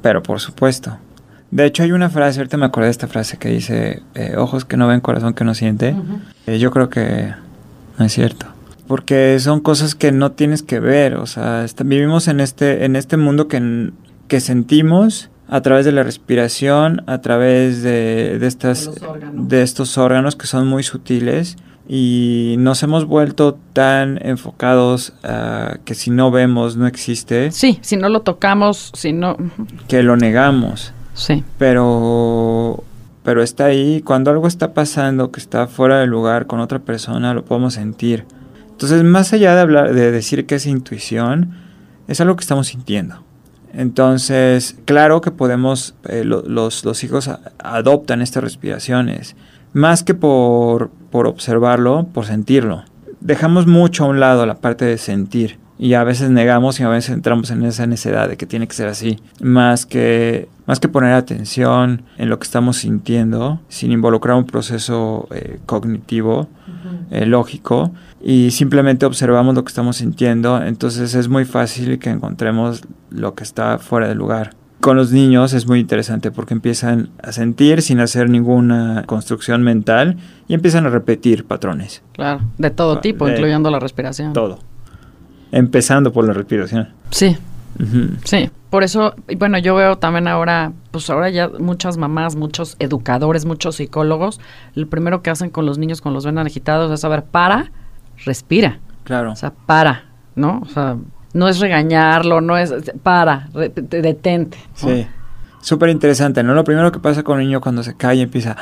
pero 0.04 0.22
por 0.22 0.40
supuesto. 0.40 0.98
De 1.50 1.66
hecho, 1.66 1.82
hay 1.82 1.92
una 1.92 2.10
frase, 2.10 2.40
ahorita 2.40 2.58
me 2.58 2.66
acordé 2.68 2.86
de 2.86 2.92
esta 2.92 3.08
frase 3.08 3.38
que 3.38 3.50
dice, 3.50 4.04
eh, 4.14 4.36
ojos 4.38 4.64
que 4.64 4.78
no 4.78 4.88
ven, 4.88 5.00
corazón 5.02 5.34
que 5.34 5.44
no 5.44 5.56
siente. 5.56 5.94
Uh 5.94 6.04
-huh. 6.04 6.20
eh, 6.46 6.60
yo 6.60 6.70
creo 6.70 6.90
que 6.90 7.34
no 7.98 8.06
es 8.06 8.14
cierto. 8.14 8.46
Porque 8.88 9.38
son 9.40 9.60
cosas 9.60 9.96
que 9.96 10.12
no 10.12 10.32
tienes 10.32 10.64
que 10.64 10.80
ver, 10.80 11.16
o 11.16 11.26
sea, 11.26 11.64
está, 11.64 11.84
vivimos 11.84 12.28
en 12.28 12.40
este, 12.40 12.86
en 12.86 12.96
este 12.96 13.18
mundo 13.18 13.48
que, 13.48 13.92
que 14.28 14.40
sentimos 14.40 15.30
a 15.50 15.62
través 15.62 15.86
de 15.86 15.92
la 15.92 16.04
respiración, 16.04 17.04
a 17.08 17.20
través 17.20 17.84
de, 17.84 18.38
de 18.40 18.48
estas, 18.48 18.92
de 19.34 19.62
estos 19.62 19.98
órganos 19.98 20.36
que 20.36 20.48
son 20.48 20.68
muy 20.68 20.84
sutiles 20.84 21.58
y 21.88 22.56
nos 22.60 22.84
hemos 22.84 23.06
vuelto 23.06 23.58
tan 23.74 24.20
enfocados 24.26 25.14
uh, 25.24 25.78
que 25.86 25.96
si 25.96 26.12
no 26.12 26.32
vemos 26.32 26.76
no 26.76 26.86
existe. 26.86 27.52
Sí, 27.52 27.80
si 27.82 27.96
no 27.96 28.10
lo 28.10 28.22
tocamos, 28.22 28.92
si 28.94 29.14
no... 29.14 29.38
Que 29.88 30.04
lo 30.04 30.18
negamos. 30.18 30.94
Sí. 31.14 31.44
Pero, 31.58 32.84
pero 33.24 33.42
está 33.42 33.66
ahí. 33.66 34.02
Cuando 34.02 34.32
algo 34.32 34.48
está 34.48 34.74
pasando 34.74 35.32
que 35.32 35.40
está 35.40 35.68
fuera 35.68 36.00
del 36.00 36.10
lugar 36.10 36.46
con 36.46 36.60
otra 36.60 36.80
persona, 36.80 37.34
lo 37.34 37.46
podemos 37.46 37.76
sentir. 37.76 38.26
Entonces, 38.78 39.04
más 39.04 39.34
allá 39.34 39.56
de 39.56 39.62
hablar, 39.62 39.96
de 39.96 40.12
decir 40.12 40.46
que 40.46 40.54
es 40.54 40.68
intuición, 40.68 41.56
es 42.08 42.22
algo 42.22 42.36
que 42.36 42.42
estamos 42.42 42.68
sintiendo. 42.68 43.24
Entonces, 43.74 44.78
claro 44.86 45.20
que 45.20 45.32
podemos, 45.32 45.96
eh, 46.08 46.24
lo, 46.24 46.44
los, 46.44 46.86
los 46.86 47.04
hijos 47.04 47.28
a, 47.28 47.40
adoptan 47.58 48.22
estas 48.22 48.44
respiraciones, 48.44 49.36
más 49.74 50.04
que 50.04 50.14
por, 50.14 50.92
por 51.10 51.26
observarlo, 51.26 52.06
por 52.14 52.28
sentirlo. 52.28 52.84
Dejamos 53.20 53.66
mucho 53.66 54.04
a 54.04 54.10
un 54.10 54.20
lado 54.20 54.46
la 54.46 54.60
parte 54.60 54.86
de 54.86 55.00
sentir 55.00 55.58
y 55.80 55.96
a 55.96 56.04
veces 56.04 56.30
negamos 56.30 56.80
y 56.80 56.84
a 56.84 56.90
veces 56.90 57.16
entramos 57.16 57.50
en 57.50 57.64
esa 57.64 57.88
necesidad 57.88 58.30
de 58.30 58.38
que 58.38 58.46
tiene 58.46 58.68
que 58.68 58.76
ser 58.76 58.90
así, 58.90 59.20
más 59.42 59.88
que, 59.88 60.50
más 60.68 60.80
que 60.80 60.88
poner 60.88 61.14
atención 61.14 62.04
en 62.18 62.30
lo 62.30 62.38
que 62.38 62.46
estamos 62.46 62.78
sintiendo, 62.78 63.60
sin 63.70 63.92
involucrar 63.92 64.38
un 64.38 64.46
proceso 64.46 65.28
eh, 65.32 65.60
cognitivo, 65.66 66.42
uh 66.42 66.46
-huh. 66.46 67.00
eh, 67.12 67.26
lógico, 67.26 67.92
y 68.22 68.52
simplemente 68.52 69.06
observamos 69.06 69.56
lo 69.56 69.64
que 69.64 69.70
estamos 69.70 69.98
sintiendo, 69.98 70.62
entonces 70.62 71.14
es 71.16 71.28
muy 71.28 71.46
fácil 71.46 72.00
que 72.00 72.10
encontremos 72.10 72.84
lo 73.10 73.36
que 73.36 73.44
está 73.44 73.78
fuera 73.78 74.08
de 74.08 74.16
lugar. 74.16 74.52
Con 74.80 74.96
los 74.96 75.12
niños 75.12 75.54
es 75.54 75.68
muy 75.68 75.80
interesante 75.80 76.30
porque 76.32 76.54
empiezan 76.54 77.10
a 77.24 77.32
sentir 77.32 77.82
sin 77.82 78.00
hacer 78.00 78.30
ninguna 78.30 79.04
construcción 79.08 79.64
mental 79.64 80.18
y 80.48 80.54
empiezan 80.54 80.86
a 80.86 80.90
repetir 80.90 81.46
patrones. 81.46 82.04
Claro, 82.14 82.42
de 82.58 82.70
todo 82.70 83.00
tipo, 83.00 83.26
de 83.26 83.34
incluyendo 83.34 83.72
la 83.72 83.80
respiración. 83.80 84.34
Todo. 84.34 84.60
Empezando 85.52 86.14
por 86.14 86.26
la 86.26 86.34
respiración. 86.34 86.90
Sí. 87.10 87.38
Uh 87.80 87.84
-huh. 87.84 88.18
Sí. 88.24 88.50
Por 88.70 88.84
eso, 88.84 89.16
bueno, 89.38 89.58
yo 89.58 89.76
veo 89.76 89.98
también 89.98 90.28
ahora, 90.28 90.74
pues 90.92 91.10
ahora 91.10 91.30
ya 91.30 91.50
muchas 91.60 91.98
mamás, 91.98 92.36
muchos 92.36 92.76
educadores, 92.80 93.46
muchos 93.46 93.78
psicólogos, 93.78 94.40
lo 94.76 94.88
primero 94.88 95.22
que 95.22 95.30
hacen 95.30 95.50
con 95.50 95.66
los 95.66 95.78
niños 95.78 96.02
cuando 96.02 96.18
los 96.18 96.26
ven 96.26 96.38
agitados 96.38 96.92
es 96.92 97.00
saber, 97.00 97.24
para, 97.24 97.72
respira. 98.26 98.80
Claro. 99.04 99.32
O 99.32 99.36
sea, 99.36 99.52
para, 99.52 100.06
¿no? 100.36 100.62
O 100.62 100.66
sea, 100.66 100.98
no 101.34 101.48
es 101.48 101.60
regañarlo, 101.60 102.42
no 102.42 102.58
es, 102.58 102.74
para, 103.04 103.50
re, 103.54 103.70
detente. 103.70 104.58
¿no? 104.84 104.90
Sí. 104.90 105.08
Súper 105.62 105.90
interesante, 105.90 106.44
¿no? 106.44 106.54
Lo 106.54 106.64
primero 106.64 106.92
que 106.92 107.00
pasa 107.00 107.24
con 107.24 107.38
un 107.38 107.44
niño 107.44 107.62
cuando 107.62 107.84
se 107.84 107.96
cae 107.96 108.18
y 108.18 108.22
empieza, 108.22 108.56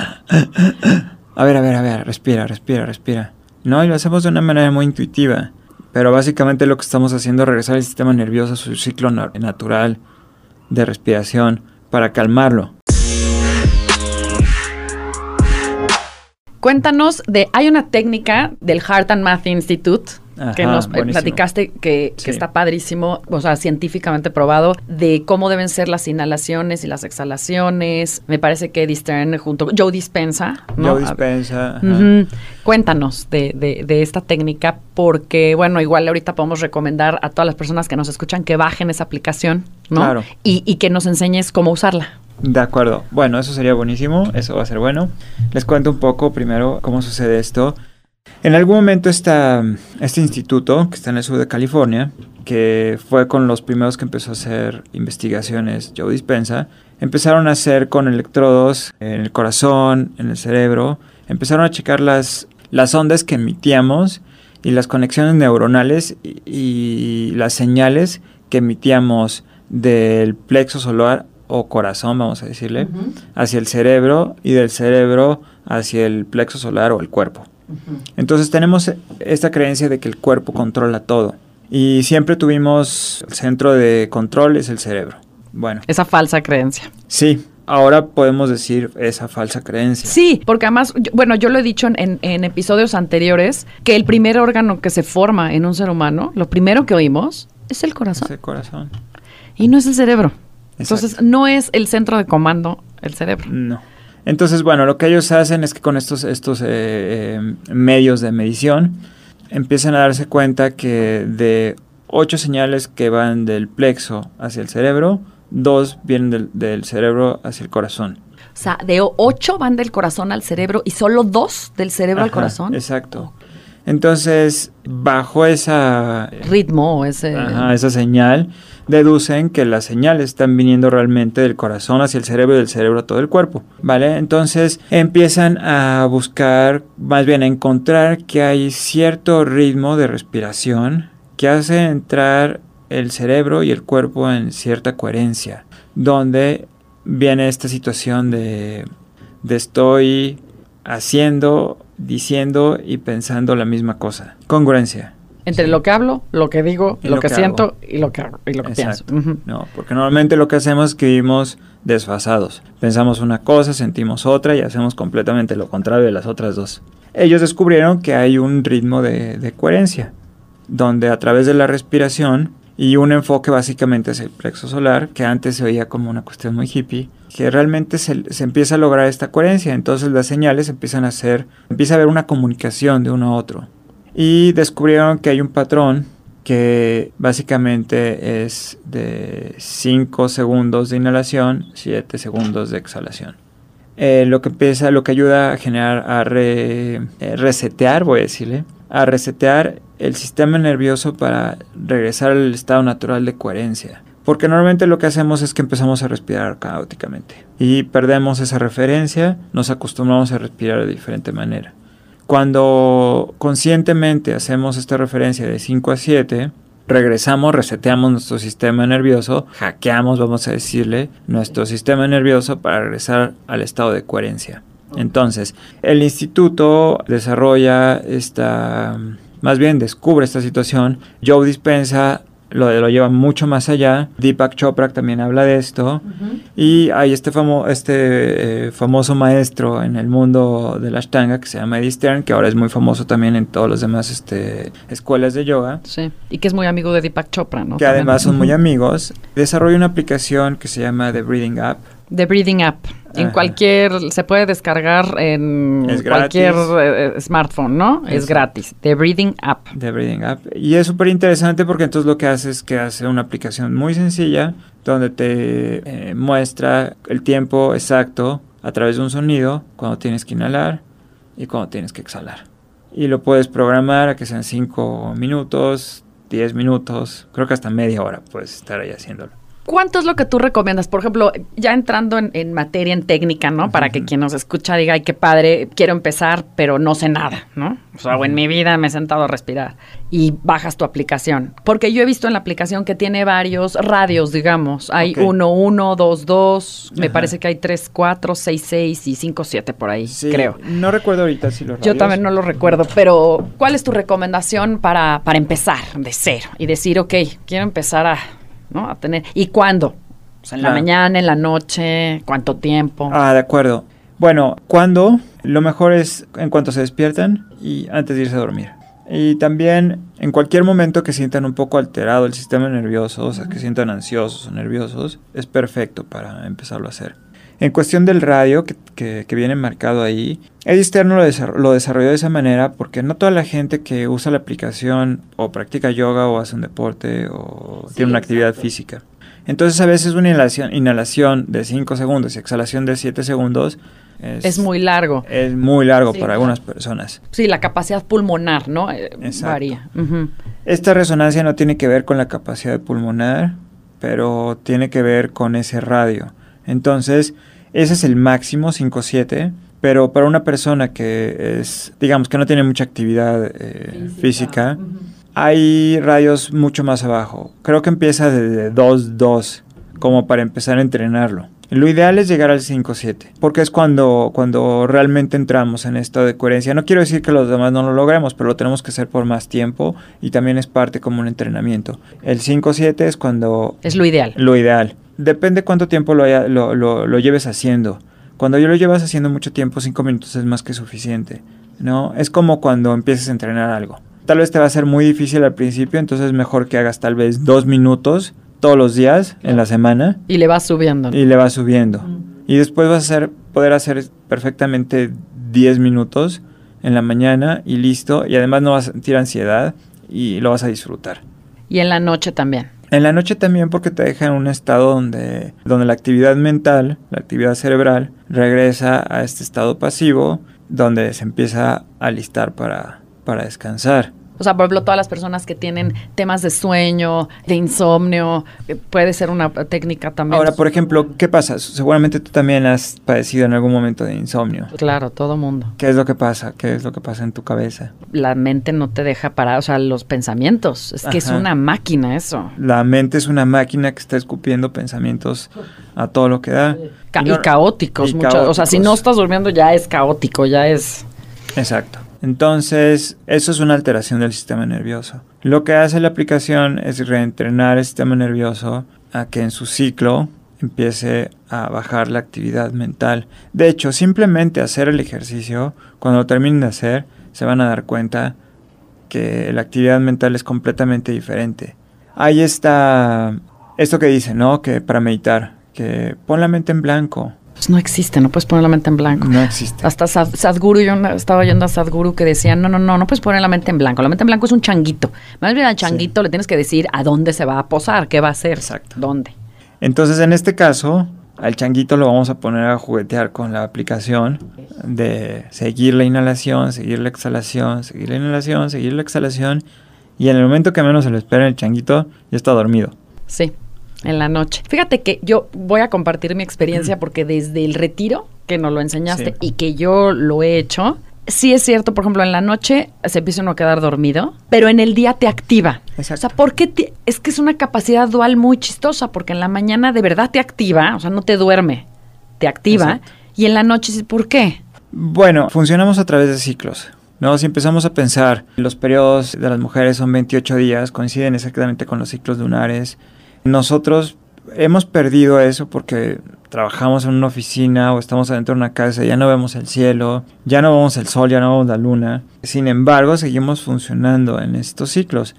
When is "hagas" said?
396.78-397.00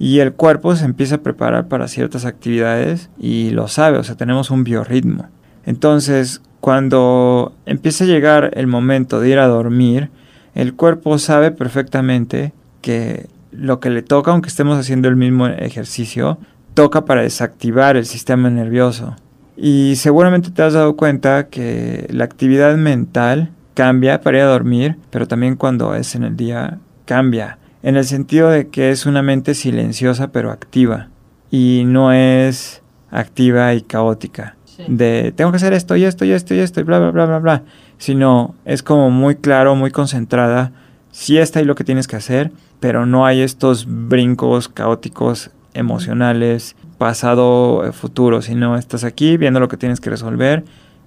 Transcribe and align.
Y 0.00 0.18
el 0.18 0.32
cuerpo 0.32 0.74
se 0.74 0.86
empieza 0.86 1.14
a 1.14 1.22
preparar 1.22 1.68
para 1.68 1.86
ciertas 1.86 2.24
actividades 2.24 3.10
y 3.16 3.50
lo 3.50 3.68
sabe, 3.68 3.98
o 3.98 4.02
sea, 4.02 4.16
tenemos 4.16 4.50
un 4.50 4.64
biorritmo. 4.64 5.28
Entonces, 5.64 6.42
cuando 6.60 7.54
empieza 7.64 8.02
a 8.02 8.08
llegar 8.08 8.50
el 8.54 8.66
momento 8.66 9.20
de 9.20 9.28
ir 9.28 9.38
a 9.38 9.46
dormir, 9.46 10.10
el 10.56 10.74
cuerpo 10.74 11.16
sabe 11.18 11.52
perfectamente 11.52 12.52
que 12.80 13.28
lo 13.52 13.78
que 13.78 13.90
le 13.90 14.02
toca, 14.02 14.32
aunque 14.32 14.48
estemos 14.48 14.78
haciendo 14.78 15.08
el 15.08 15.14
mismo 15.14 15.46
ejercicio, 15.46 16.38
toca 16.76 17.06
para 17.06 17.22
desactivar 17.22 17.96
el 17.96 18.04
sistema 18.04 18.50
nervioso. 18.50 19.16
Y 19.56 19.94
seguramente 19.96 20.50
te 20.50 20.62
has 20.62 20.74
dado 20.74 20.94
cuenta 20.94 21.48
que 21.48 22.06
la 22.10 22.24
actividad 22.24 22.76
mental 22.76 23.50
cambia 23.72 24.20
para 24.20 24.36
ir 24.36 24.42
a 24.44 24.48
dormir, 24.48 24.98
pero 25.10 25.26
también 25.26 25.56
cuando 25.56 25.94
es 25.94 26.14
en 26.14 26.24
el 26.24 26.36
día 26.36 26.78
cambia. 27.06 27.58
En 27.82 27.96
el 27.96 28.04
sentido 28.04 28.50
de 28.50 28.68
que 28.68 28.90
es 28.90 29.06
una 29.06 29.22
mente 29.22 29.54
silenciosa 29.54 30.32
pero 30.32 30.50
activa. 30.52 31.08
Y 31.50 31.84
no 31.86 32.12
es 32.12 32.82
activa 33.10 33.72
y 33.72 33.80
caótica. 33.80 34.56
De 34.86 35.32
tengo 35.34 35.52
que 35.52 35.56
hacer 35.56 35.72
esto 35.72 35.96
y 35.96 36.04
esto 36.04 36.26
y 36.26 36.32
esto 36.32 36.54
y 36.54 36.58
esto 36.58 36.80
y 36.80 36.82
bla 36.82 36.98
bla 36.98 37.10
bla 37.10 37.24
bla 37.24 37.38
bla. 37.38 37.62
Sino 37.96 38.54
es 38.66 38.82
como 38.82 39.08
muy 39.10 39.36
claro, 39.36 39.74
muy 39.76 39.90
concentrada. 39.90 40.72
Sí 41.10 41.38
está 41.38 41.60
ahí 41.60 41.64
lo 41.64 41.74
que 41.74 41.84
tienes 41.84 42.06
que 42.06 42.16
hacer, 42.16 42.52
pero 42.80 43.06
no 43.06 43.24
hay 43.24 43.40
estos 43.40 43.86
brincos 43.88 44.68
caóticos 44.68 45.50
emocionales, 45.76 46.76
pasado, 46.98 47.84
eh, 47.86 47.92
futuro, 47.92 48.42
sino 48.42 48.76
estás 48.76 49.04
aquí 49.04 49.36
viendo 49.36 49.60
lo 49.60 49.68
que 49.68 49.76
tienes 49.76 50.00
que 50.00 50.10
resolver 50.10 50.64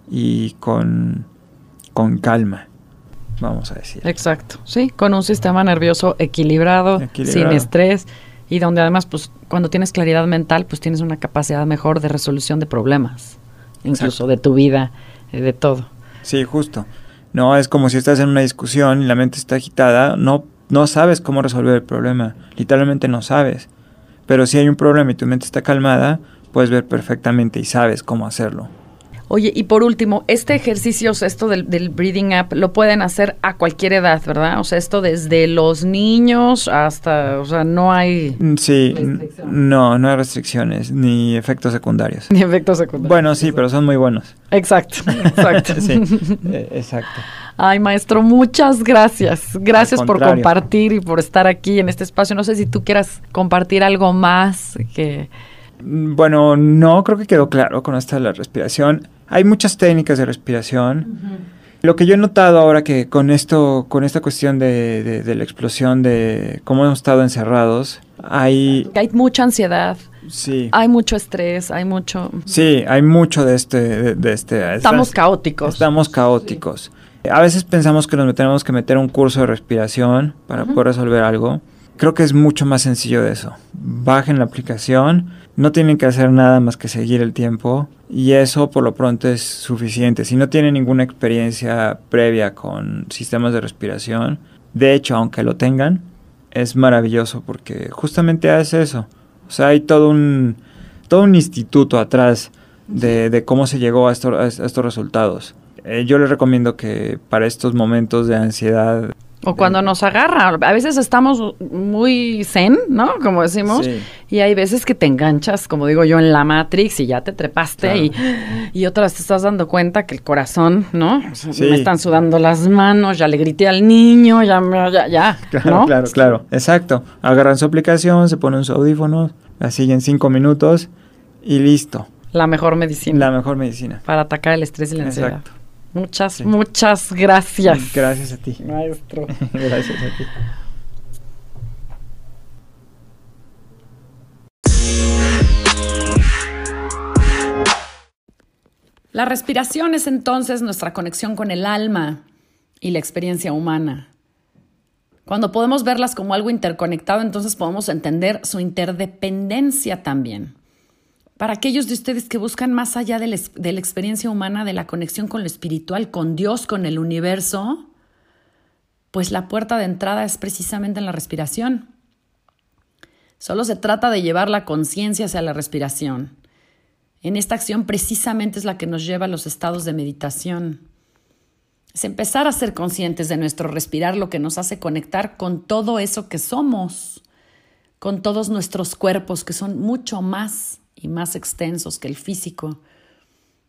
y 0.09 0.51
con, 0.59 1.25
con 1.93 2.17
calma, 2.19 2.67
vamos 3.41 3.71
a 3.71 3.75
decir. 3.75 4.01
Exacto, 4.05 4.57
sí, 4.63 4.89
con 4.89 5.13
un 5.13 5.23
sistema 5.23 5.63
nervioso 5.63 6.15
equilibrado, 6.19 7.01
Equilibrado. 7.01 7.49
sin 7.49 7.57
estrés 7.57 8.07
y 8.49 8.59
donde 8.59 8.81
además, 8.81 9.05
pues, 9.05 9.31
cuando 9.47 9.69
tienes 9.69 9.91
claridad 9.91 10.25
mental, 10.25 10.65
pues 10.65 10.79
tienes 10.79 11.01
una 11.01 11.17
capacidad 11.17 11.65
mejor 11.65 11.99
de 11.99 12.07
resolución 12.07 12.59
de 12.59 12.65
problemas, 12.65 13.37
incluso 13.83 14.05
Exacto. 14.23 14.27
de 14.27 14.37
tu 14.37 14.53
vida, 14.53 14.91
eh, 15.31 15.41
de 15.41 15.53
todo. 15.53 15.87
Sí, 16.21 16.43
justo. 16.43 16.85
No, 17.31 17.55
es 17.57 17.67
como 17.67 17.89
si 17.89 17.97
estás 17.97 18.19
en 18.19 18.29
una 18.29 18.41
discusión 18.41 19.03
y 19.03 19.05
la 19.05 19.13
mente 19.15 19.37
está 19.37 19.55
agitada, 19.55 20.15
no, 20.17 20.45
no 20.69 20.87
sabes 20.87 21.21
cómo 21.21 21.41
resolver 21.43 21.75
el 21.75 21.83
problema, 21.83 22.35
literalmente 22.55 23.07
no 23.07 23.21
sabes. 23.21 23.69
Pero 24.29 24.45
si 24.45 24.59
hay 24.59 24.69
un 24.69 24.75
problema 24.75 25.09
y 25.09 25.15
tu 25.15 25.25
mente 25.25 25.45
está 25.45 25.63
calmada, 25.63 26.19
puedes 26.53 26.69
ver 26.69 26.85
perfectamente 26.85 27.59
y 27.59 27.65
sabes 27.65 28.03
cómo 28.03 28.27
hacerlo. 28.27 28.69
Oye, 29.29 29.51
y 29.55 29.63
por 29.63 29.83
último, 29.83 30.23
este 30.27 30.55
ejercicio, 30.55 31.11
o 31.11 31.13
sea, 31.13 31.27
esto 31.27 31.47
del, 31.47 31.69
del 31.69 31.89
breathing 31.89 32.33
up, 32.33 32.47
lo 32.55 32.73
pueden 32.73 33.01
hacer 33.03 33.35
a 33.43 33.55
cualquier 33.57 33.93
edad, 33.93 34.21
¿verdad? 34.25 34.59
O 34.59 34.63
sea, 34.63 34.77
esto 34.77 35.01
desde 35.01 35.47
los 35.47 35.85
niños 35.85 36.67
hasta, 36.67 37.39
o 37.39 37.45
sea, 37.45 37.63
no 37.63 37.93
hay 37.93 38.35
Mm, 38.39 38.55
Sí, 38.57 38.95
no, 39.45 39.97
no 39.99 40.09
hay 40.09 40.15
restricciones 40.15 40.91
ni 40.91 41.35
efectos 41.37 41.71
secundarios. 41.73 42.25
ni 42.31 42.41
efectos 42.41 42.79
secundarios. 42.79 43.07
Bueno, 43.09 43.35
sí, 43.35 43.51
pero 43.51 43.69
son 43.69 43.85
muy 43.85 43.95
buenos. 43.97 44.35
Exacto, 44.51 44.97
exacto. 45.25 45.75
sí, 45.79 46.01
eh, 46.51 46.67
exacto. 46.71 47.21
Ay, 47.55 47.79
maestro, 47.79 48.23
muchas 48.23 48.83
gracias. 48.83 49.49
Gracias 49.59 50.01
por 50.03 50.17
compartir 50.19 50.93
y 50.93 51.01
por 51.01 51.19
estar 51.19 51.45
aquí 51.45 51.79
en 51.79 51.89
este 51.89 52.03
espacio. 52.03 52.35
No 52.35 52.43
sé 52.43 52.55
si 52.55 52.65
tú 52.65 52.83
quieras 52.83 53.21
compartir 53.31 53.83
algo 53.83 54.11
más 54.13 54.77
que... 54.95 55.29
Mm, 55.83 56.15
Bueno, 56.15 56.55
no, 56.55 57.03
creo 57.03 57.17
que 57.17 57.25
quedó 57.27 57.49
claro 57.49 57.83
con 57.83 57.95
esta 57.95 58.15
de 58.15 58.21
la 58.21 58.31
respiración. 58.31 59.07
Hay 59.29 59.43
muchas 59.43 59.77
técnicas 59.77 60.17
de 60.17 60.25
respiración. 60.25 61.19
Lo 61.81 61.95
que 61.95 62.05
yo 62.05 62.15
he 62.15 62.17
notado 62.17 62.59
ahora 62.59 62.83
que 62.83 63.07
con 63.07 63.29
esto, 63.29 63.85
con 63.87 64.03
esta 64.03 64.19
cuestión 64.21 64.59
de, 64.59 65.01
de- 65.03 65.23
de 65.23 65.35
la 65.35 65.43
explosión 65.43 66.03
de 66.03 66.59
cómo 66.65 66.83
hemos 66.85 66.99
estado 66.99 67.21
encerrados, 67.23 68.01
hay, 68.21 68.89
Hay 68.95 69.09
mucha 69.13 69.43
ansiedad, 69.43 69.95
sí, 70.27 70.67
hay 70.73 70.89
mucho 70.89 71.15
estrés, 71.15 71.71
hay 71.71 71.85
mucho... 71.85 72.31
sí, 72.43 72.83
hay 72.85 73.01
mucho 73.01 73.45
de 73.45 73.55
este, 73.55 73.79
de, 73.79 74.15
de 74.15 74.33
este. 74.33 74.75
Estamos 74.75 75.07
estas- 75.07 75.15
caóticos. 75.15 75.73
Estamos 75.75 76.09
caóticos. 76.09 76.91
A 77.31 77.41
veces 77.41 77.63
pensamos 77.63 78.07
que 78.07 78.17
nos 78.17 78.33
tenemos 78.35 78.63
que 78.65 78.73
meter 78.73 78.97
a 78.97 78.99
un 78.99 79.07
curso 79.09 79.39
de 79.41 79.45
respiración 79.47 80.33
para 80.47 80.65
poder 80.65 80.87
resolver 80.87 81.23
algo. 81.23 81.61
Creo 81.95 82.13
que 82.13 82.23
es 82.23 82.33
mucho 82.33 82.65
más 82.65 82.81
sencillo 82.81 83.21
de 83.23 83.31
eso. 83.31 83.53
Bajen 83.73 84.37
la 84.39 84.45
aplicación, 84.45 85.29
no 85.59 85.73
tienen 85.73 85.97
que 85.97 86.05
hacer 86.05 86.31
nada 86.31 86.61
más 86.61 86.77
que 86.77 86.87
seguir 86.87 87.21
el 87.21 87.33
tiempo 87.33 87.89
y 88.09 88.31
eso 88.31 88.71
por 88.71 88.81
lo 88.81 88.93
pronto 88.95 89.27
es 89.27 89.41
suficiente. 89.43 90.23
Si 90.23 90.37
no 90.37 90.47
tienen 90.47 90.73
ninguna 90.75 91.03
experiencia 91.03 91.99
previa 92.07 92.55
con 92.55 93.07
sistemas 93.09 93.51
de 93.51 93.59
respiración, 93.59 94.39
de 94.73 94.93
hecho, 94.93 95.17
aunque 95.17 95.43
lo 95.43 95.57
tengan, 95.57 96.01
es 96.51 96.77
maravilloso 96.77 97.43
porque 97.45 97.89
justamente 97.91 98.49
hace 98.49 98.81
eso. 98.81 99.05
O 99.49 99.51
sea, 99.51 99.67
hay 99.67 99.81
todo 99.81 100.09
un, 100.09 100.55
todo 101.09 101.23
un 101.23 101.35
instituto 101.35 101.99
atrás 101.99 102.51
de, 102.87 103.29
de 103.29 103.43
cómo 103.43 103.67
se 103.67 103.79
llegó 103.79 104.07
a, 104.07 104.13
esto- 104.13 104.39
a 104.39 104.47
estos 104.47 104.85
resultados. 104.85 105.55
Eh, 105.83 106.05
yo 106.07 106.19
les 106.19 106.29
recomiendo 106.29 106.77
que 106.77 107.19
para 107.29 107.45
estos 107.45 107.73
momentos 107.73 108.27
de 108.27 108.35
ansiedad... 108.37 109.11
O 109.45 109.55
cuando 109.55 109.81
nos 109.81 110.03
agarra. 110.03 110.49
A 110.61 110.73
veces 110.73 110.97
estamos 110.97 111.55
muy 111.71 112.43
zen, 112.43 112.77
¿no? 112.89 113.13
Como 113.23 113.41
decimos. 113.41 113.85
Sí. 113.85 113.99
Y 114.31 114.41
hay 114.41 114.53
veces 114.53 114.85
que 114.85 114.93
te 114.93 115.07
enganchas, 115.07 115.67
como 115.67 115.87
digo 115.87 116.03
yo, 116.03 116.19
en 116.19 116.31
la 116.31 116.43
Matrix 116.43 116.99
y 116.99 117.07
ya 117.07 117.21
te 117.21 117.31
trepaste 117.33 117.87
Claro. 117.91 117.99
y, 118.73 118.79
y 118.79 118.85
otras 118.85 119.13
te 119.15 119.21
estás 119.21 119.41
dando 119.41 119.67
cuenta 119.67 120.05
que 120.05 120.13
el 120.15 120.21
corazón, 120.21 120.85
¿no? 120.93 121.17
O 121.31 121.35
sea, 121.35 121.51
Sí. 121.51 121.63
Me 121.63 121.75
están 121.75 121.97
sudando 121.97 122.37
las 122.37 122.67
manos, 122.67 123.17
ya 123.17 123.27
le 123.27 123.37
grité 123.37 123.67
al 123.67 123.87
niño, 123.87 124.43
ya, 124.43 124.61
ya, 124.91 125.07
ya, 125.07 125.39
Claro, 125.49 125.69
¿no? 125.71 125.85
claro, 125.87 126.07
claro. 126.11 126.45
Exacto. 126.51 127.03
Agarran 127.23 127.57
su 127.57 127.65
aplicación, 127.65 128.29
se 128.29 128.37
ponen 128.37 128.63
sus 128.63 128.75
audífonos, 128.75 129.31
la 129.59 129.71
siguen 129.71 130.01
cinco 130.01 130.29
minutos 130.29 130.89
y 131.41 131.57
listo. 131.59 132.07
La 132.31 132.45
mejor 132.45 132.75
medicina 132.75 133.17
La 133.25 133.31
mejor 133.35 133.57
medicina. 133.57 134.01
para 134.05 134.21
atacar 134.21 134.53
el 134.53 134.61
estrés 134.61 134.93
y 134.93 134.97
la 134.97 135.05
ansiedad. 135.05 135.29
Exacto. 135.29 135.51
Muchas, 135.93 136.33
Sí. 136.33 136.45
muchas 136.45 137.11
gracias. 137.13 137.79
Gracias 137.95 138.31
a 138.33 138.37
ti. 138.37 138.55
Maestro. 138.63 139.25
Gracias 139.53 139.97
a 139.97 140.17
ti. 140.17 140.23
La 149.19 149.25
respiración 149.25 149.95
es 149.95 150.07
entonces 150.07 150.61
nuestra 150.61 150.93
conexión 150.93 151.35
con 151.35 151.51
el 151.51 151.65
alma 151.65 152.23
y 152.79 152.91
la 152.91 152.99
experiencia 152.99 153.51
humana. 153.51 154.07
Cuando 155.25 155.51
podemos 155.51 155.83
verlas 155.83 156.15
como 156.15 156.33
algo 156.33 156.49
interconectado, 156.49 157.19
entonces 157.19 157.57
podemos 157.57 157.89
entender 157.89 158.39
su 158.45 158.61
interdependencia 158.61 160.03
también. 160.03 160.55
Para 161.35 161.51
aquellos 161.51 161.87
de 161.87 161.95
ustedes 161.95 162.29
que 162.29 162.37
buscan 162.37 162.71
más 162.71 162.95
allá 162.95 163.19
de 163.19 163.27
la, 163.27 163.77
experiencia 163.77 164.29
humana, 164.29 164.63
de 164.63 164.71
la 164.71 164.87
conexión 164.87 165.27
con 165.27 165.41
lo 165.41 165.47
espiritual, 165.47 166.11
con 166.11 166.37
Dios, 166.37 166.65
con 166.65 166.85
el 166.85 166.97
universo, 166.97 167.89
Pues 169.11 169.33
la 169.33 169.49
puerta 169.49 169.77
de 169.77 169.83
entrada 169.83 170.23
es 170.23 170.37
precisamente 170.37 171.01
en 171.01 171.05
la 171.05 171.11
respiración. 171.11 171.89
Solo 173.37 173.65
se 173.65 173.75
trata 173.75 174.11
de 174.11 174.21
llevar 174.21 174.49
la 174.49 174.63
conciencia 174.63 175.25
hacia 175.25 175.41
la 175.41 175.51
respiración. 175.51 176.38
En 177.21 177.35
esta 177.35 177.55
acción 177.55 177.85
precisamente 177.85 178.59
es 178.59 178.65
la 178.65 178.77
que 178.77 178.87
nos 178.87 179.05
lleva 179.05 179.25
a 179.25 179.29
los 179.29 179.45
estados 179.45 179.83
de 179.83 179.93
meditación. 179.93 180.87
Es 181.93 182.05
empezar 182.05 182.47
a 182.47 182.51
ser 182.51 182.73
conscientes 182.73 183.27
de 183.27 183.37
nuestro 183.37 183.67
respirar 183.67 184.15
lo 184.15 184.29
que 184.29 184.39
nos 184.39 184.57
hace 184.57 184.79
conectar 184.79 185.35
con 185.37 185.65
todo 185.65 185.99
eso 185.99 186.29
que 186.29 186.37
somos, 186.37 187.23
con 187.97 188.21
todos 188.21 188.49
nuestros 188.49 188.95
cuerpos 188.95 189.43
que 189.43 189.53
son 189.53 189.79
mucho 189.79 190.21
más 190.21 190.79
y 190.95 191.09
más 191.09 191.35
extensos 191.35 191.99
que 191.99 192.07
el 192.07 192.15
físico. 192.15 192.79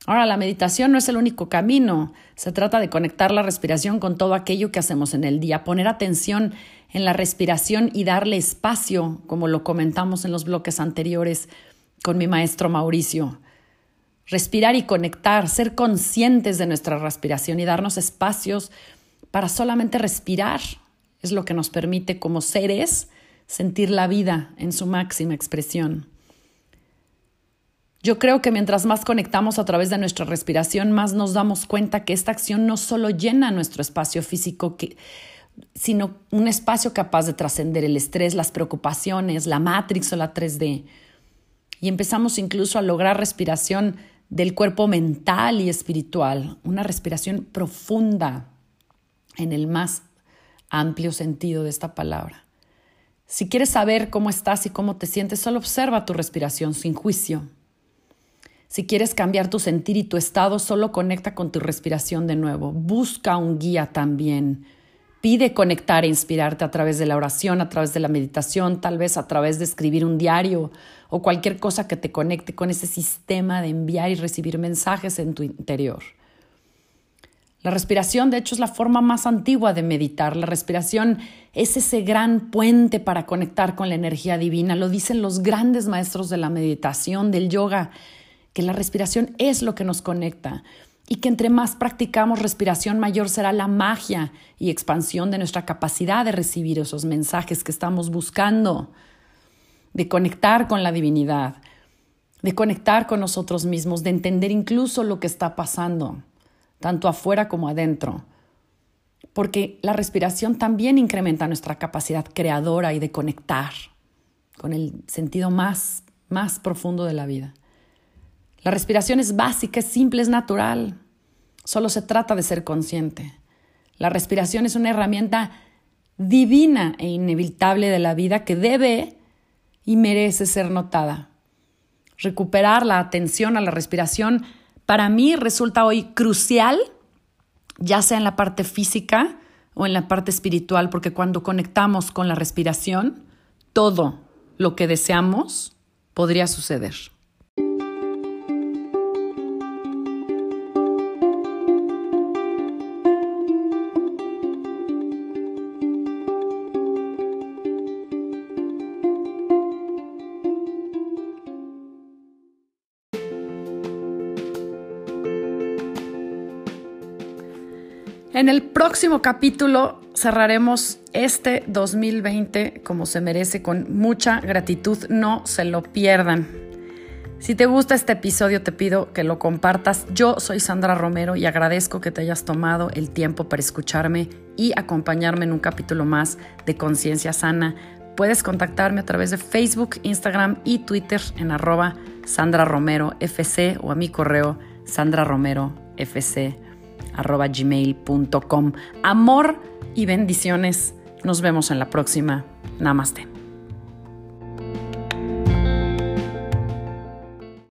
Ahora, 0.06 0.26
la 0.26 0.36
meditación 0.36 0.92
no 0.92 0.98
es 0.98 1.08
el 1.08 1.16
único 1.16 1.48
camino. 1.48 2.12
Se 2.34 2.52
trata 2.52 2.80
de 2.80 2.88
conectar 2.88 3.32
la 3.32 3.42
respiración 3.42 3.98
con 3.98 4.16
todo 4.16 4.34
aquello 4.34 4.72
que 4.72 4.78
hacemos 4.78 5.12
en 5.12 5.24
el 5.24 5.40
día, 5.40 5.64
poner 5.64 5.88
atención 5.88 6.54
en 6.90 7.04
la 7.04 7.12
respiración 7.12 7.90
y 7.92 8.04
darle 8.04 8.36
espacio, 8.36 9.20
como 9.26 9.46
lo 9.46 9.62
comentamos 9.62 10.24
en 10.24 10.32
los 10.32 10.44
bloques 10.44 10.80
anteriores 10.80 11.48
con 12.02 12.18
mi 12.18 12.26
maestro 12.26 12.68
Mauricio. 12.68 13.38
Respirar 14.26 14.76
y 14.76 14.84
conectar, 14.84 15.48
ser 15.48 15.74
conscientes 15.74 16.58
de 16.58 16.66
nuestra 16.66 16.98
respiración 16.98 17.60
y 17.60 17.64
darnos 17.64 17.98
espacios 17.98 18.70
para 19.30 19.48
solamente 19.48 19.98
respirar 19.98 20.60
es 21.22 21.32
lo 21.32 21.44
que 21.44 21.54
nos 21.54 21.70
permite 21.70 22.18
como 22.18 22.40
seres 22.40 23.08
sentir 23.46 23.90
la 23.90 24.06
vida 24.06 24.50
en 24.56 24.72
su 24.72 24.86
máxima 24.86 25.34
expresión. 25.34 26.06
Yo 28.02 28.18
creo 28.18 28.40
que 28.40 28.50
mientras 28.50 28.86
más 28.86 29.04
conectamos 29.04 29.58
a 29.58 29.64
través 29.66 29.90
de 29.90 29.98
nuestra 29.98 30.24
respiración, 30.24 30.90
más 30.90 31.12
nos 31.12 31.34
damos 31.34 31.66
cuenta 31.66 32.04
que 32.04 32.14
esta 32.14 32.32
acción 32.32 32.66
no 32.66 32.78
solo 32.78 33.10
llena 33.10 33.50
nuestro 33.50 33.82
espacio 33.82 34.22
físico, 34.22 34.78
sino 35.74 36.14
un 36.30 36.48
espacio 36.48 36.94
capaz 36.94 37.26
de 37.26 37.34
trascender 37.34 37.84
el 37.84 37.96
estrés, 37.96 38.34
las 38.34 38.52
preocupaciones, 38.52 39.46
la 39.46 39.58
Matrix 39.58 40.14
o 40.14 40.16
la 40.16 40.32
3D. 40.32 40.84
Y 41.80 41.88
empezamos 41.88 42.38
incluso 42.38 42.78
a 42.78 42.82
lograr 42.82 43.18
respiración 43.18 43.96
del 44.28 44.54
cuerpo 44.54 44.86
mental 44.86 45.60
y 45.60 45.68
espiritual, 45.68 46.58
una 46.62 46.82
respiración 46.82 47.46
profunda 47.50 48.48
en 49.36 49.52
el 49.52 49.66
más 49.66 50.02
amplio 50.68 51.10
sentido 51.12 51.64
de 51.64 51.70
esta 51.70 51.94
palabra. 51.94 52.44
Si 53.26 53.48
quieres 53.48 53.70
saber 53.70 54.10
cómo 54.10 54.30
estás 54.30 54.66
y 54.66 54.70
cómo 54.70 54.96
te 54.96 55.06
sientes, 55.06 55.40
solo 55.40 55.58
observa 55.58 56.04
tu 56.04 56.12
respiración 56.12 56.74
sin 56.74 56.94
juicio. 56.94 57.48
Si 58.68 58.86
quieres 58.86 59.14
cambiar 59.14 59.50
tu 59.50 59.58
sentir 59.58 59.96
y 59.96 60.04
tu 60.04 60.16
estado, 60.16 60.58
solo 60.60 60.92
conecta 60.92 61.34
con 61.34 61.50
tu 61.50 61.58
respiración 61.58 62.26
de 62.26 62.36
nuevo. 62.36 62.72
Busca 62.72 63.36
un 63.36 63.58
guía 63.58 63.86
también 63.92 64.64
Pide 65.20 65.52
conectar 65.52 66.04
e 66.04 66.08
inspirarte 66.08 66.64
a 66.64 66.70
través 66.70 66.98
de 66.98 67.04
la 67.04 67.16
oración, 67.16 67.60
a 67.60 67.68
través 67.68 67.92
de 67.92 68.00
la 68.00 68.08
meditación, 68.08 68.80
tal 68.80 68.96
vez 68.96 69.18
a 69.18 69.28
través 69.28 69.58
de 69.58 69.64
escribir 69.64 70.04
un 70.04 70.16
diario 70.16 70.70
o 71.10 71.20
cualquier 71.20 71.58
cosa 71.58 71.86
que 71.86 71.96
te 71.96 72.10
conecte 72.10 72.54
con 72.54 72.70
ese 72.70 72.86
sistema 72.86 73.60
de 73.60 73.68
enviar 73.68 74.10
y 74.10 74.14
recibir 74.14 74.56
mensajes 74.58 75.18
en 75.18 75.34
tu 75.34 75.42
interior. 75.42 76.02
La 77.62 77.70
respiración, 77.70 78.30
de 78.30 78.38
hecho, 78.38 78.54
es 78.54 78.58
la 78.58 78.68
forma 78.68 79.02
más 79.02 79.26
antigua 79.26 79.74
de 79.74 79.82
meditar. 79.82 80.34
La 80.34 80.46
respiración 80.46 81.18
es 81.52 81.76
ese 81.76 82.00
gran 82.00 82.50
puente 82.50 83.00
para 83.00 83.26
conectar 83.26 83.74
con 83.74 83.90
la 83.90 83.96
energía 83.96 84.38
divina. 84.38 84.74
Lo 84.74 84.88
dicen 84.88 85.20
los 85.20 85.42
grandes 85.42 85.86
maestros 85.86 86.30
de 86.30 86.38
la 86.38 86.48
meditación, 86.48 87.30
del 87.30 87.50
yoga, 87.50 87.90
que 88.54 88.62
la 88.62 88.72
respiración 88.72 89.34
es 89.36 89.60
lo 89.60 89.74
que 89.74 89.84
nos 89.84 90.00
conecta 90.00 90.64
y 91.12 91.16
que 91.16 91.28
entre 91.28 91.50
más 91.50 91.74
practicamos 91.74 92.38
respiración 92.38 93.00
mayor 93.00 93.28
será 93.28 93.52
la 93.52 93.66
magia 93.66 94.32
y 94.60 94.70
expansión 94.70 95.32
de 95.32 95.38
nuestra 95.38 95.66
capacidad 95.66 96.24
de 96.24 96.30
recibir 96.30 96.78
esos 96.78 97.04
mensajes 97.04 97.64
que 97.64 97.72
estamos 97.72 98.10
buscando, 98.10 98.92
de 99.92 100.06
conectar 100.06 100.68
con 100.68 100.84
la 100.84 100.92
divinidad, 100.92 101.56
de 102.42 102.54
conectar 102.54 103.08
con 103.08 103.18
nosotros 103.18 103.66
mismos, 103.66 104.04
de 104.04 104.10
entender 104.10 104.52
incluso 104.52 105.02
lo 105.02 105.18
que 105.18 105.26
está 105.26 105.56
pasando, 105.56 106.22
tanto 106.78 107.08
afuera 107.08 107.48
como 107.48 107.68
adentro. 107.68 108.24
Porque 109.32 109.80
la 109.82 109.94
respiración 109.94 110.58
también 110.58 110.96
incrementa 110.96 111.48
nuestra 111.48 111.76
capacidad 111.76 112.24
creadora 112.24 112.94
y 112.94 113.00
de 113.00 113.10
conectar 113.10 113.72
con 114.56 114.72
el 114.72 115.02
sentido 115.08 115.50
más, 115.50 116.04
más 116.28 116.60
profundo 116.60 117.04
de 117.04 117.14
la 117.14 117.26
vida. 117.26 117.52
La 118.62 118.70
respiración 118.70 119.20
es 119.20 119.36
básica, 119.36 119.80
es 119.80 119.86
simple, 119.86 120.22
es 120.22 120.28
natural. 120.28 120.98
Solo 121.64 121.88
se 121.88 122.02
trata 122.02 122.34
de 122.34 122.42
ser 122.42 122.64
consciente. 122.64 123.38
La 123.96 124.10
respiración 124.10 124.66
es 124.66 124.76
una 124.76 124.90
herramienta 124.90 125.52
divina 126.16 126.94
e 126.98 127.08
inevitable 127.08 127.88
de 127.88 127.98
la 127.98 128.14
vida 128.14 128.44
que 128.44 128.56
debe 128.56 129.16
y 129.84 129.96
merece 129.96 130.46
ser 130.46 130.70
notada. 130.70 131.30
Recuperar 132.18 132.84
la 132.84 132.98
atención 132.98 133.56
a 133.56 133.62
la 133.62 133.70
respiración 133.70 134.44
para 134.84 135.08
mí 135.08 135.36
resulta 135.36 135.84
hoy 135.84 136.04
crucial, 136.14 136.78
ya 137.78 138.02
sea 138.02 138.18
en 138.18 138.24
la 138.24 138.36
parte 138.36 138.64
física 138.64 139.38
o 139.72 139.86
en 139.86 139.92
la 139.92 140.08
parte 140.08 140.30
espiritual, 140.30 140.90
porque 140.90 141.12
cuando 141.12 141.42
conectamos 141.42 142.10
con 142.10 142.28
la 142.28 142.34
respiración, 142.34 143.22
todo 143.72 144.20
lo 144.58 144.76
que 144.76 144.86
deseamos 144.86 145.76
podría 146.12 146.46
suceder. 146.46 146.94
En 168.40 168.48
el 168.48 168.62
próximo 168.62 169.20
capítulo 169.20 170.00
cerraremos 170.14 170.98
este 171.12 171.62
2020 171.66 172.80
como 172.82 173.04
se 173.04 173.20
merece 173.20 173.60
con 173.60 173.98
mucha 173.98 174.40
gratitud. 174.40 174.96
No 175.10 175.42
se 175.44 175.66
lo 175.66 175.82
pierdan. 175.82 176.48
Si 177.38 177.54
te 177.54 177.66
gusta 177.66 177.94
este 177.94 178.14
episodio 178.14 178.62
te 178.62 178.72
pido 178.72 179.12
que 179.12 179.24
lo 179.24 179.38
compartas. 179.38 180.06
Yo 180.14 180.40
soy 180.40 180.58
Sandra 180.58 180.94
Romero 180.94 181.36
y 181.36 181.44
agradezco 181.44 182.00
que 182.00 182.12
te 182.12 182.22
hayas 182.22 182.46
tomado 182.46 182.88
el 182.94 183.10
tiempo 183.10 183.46
para 183.46 183.60
escucharme 183.60 184.30
y 184.56 184.72
acompañarme 184.74 185.44
en 185.44 185.52
un 185.52 185.58
capítulo 185.58 186.06
más 186.06 186.38
de 186.64 186.76
Conciencia 186.76 187.34
Sana. 187.34 187.74
Puedes 188.16 188.42
contactarme 188.42 189.00
a 189.00 189.04
través 189.04 189.32
de 189.32 189.36
Facebook, 189.36 190.00
Instagram 190.02 190.60
y 190.64 190.78
Twitter 190.78 191.20
en 191.36 191.50
arroba 191.50 191.94
Sandra 192.24 192.64
Romero 192.64 193.16
FC 193.20 193.76
o 193.82 193.92
a 193.92 193.96
mi 193.96 194.08
correo 194.08 194.58
Sandra 194.86 195.24
Romero 195.24 195.74
FC 195.98 196.69
gmail.com. 197.16 198.72
Amor 199.02 199.56
y 199.94 200.06
bendiciones. 200.06 200.94
Nos 201.24 201.40
vemos 201.40 201.70
en 201.70 201.78
la 201.78 201.90
próxima. 201.90 202.44
Namaste. 202.78 203.39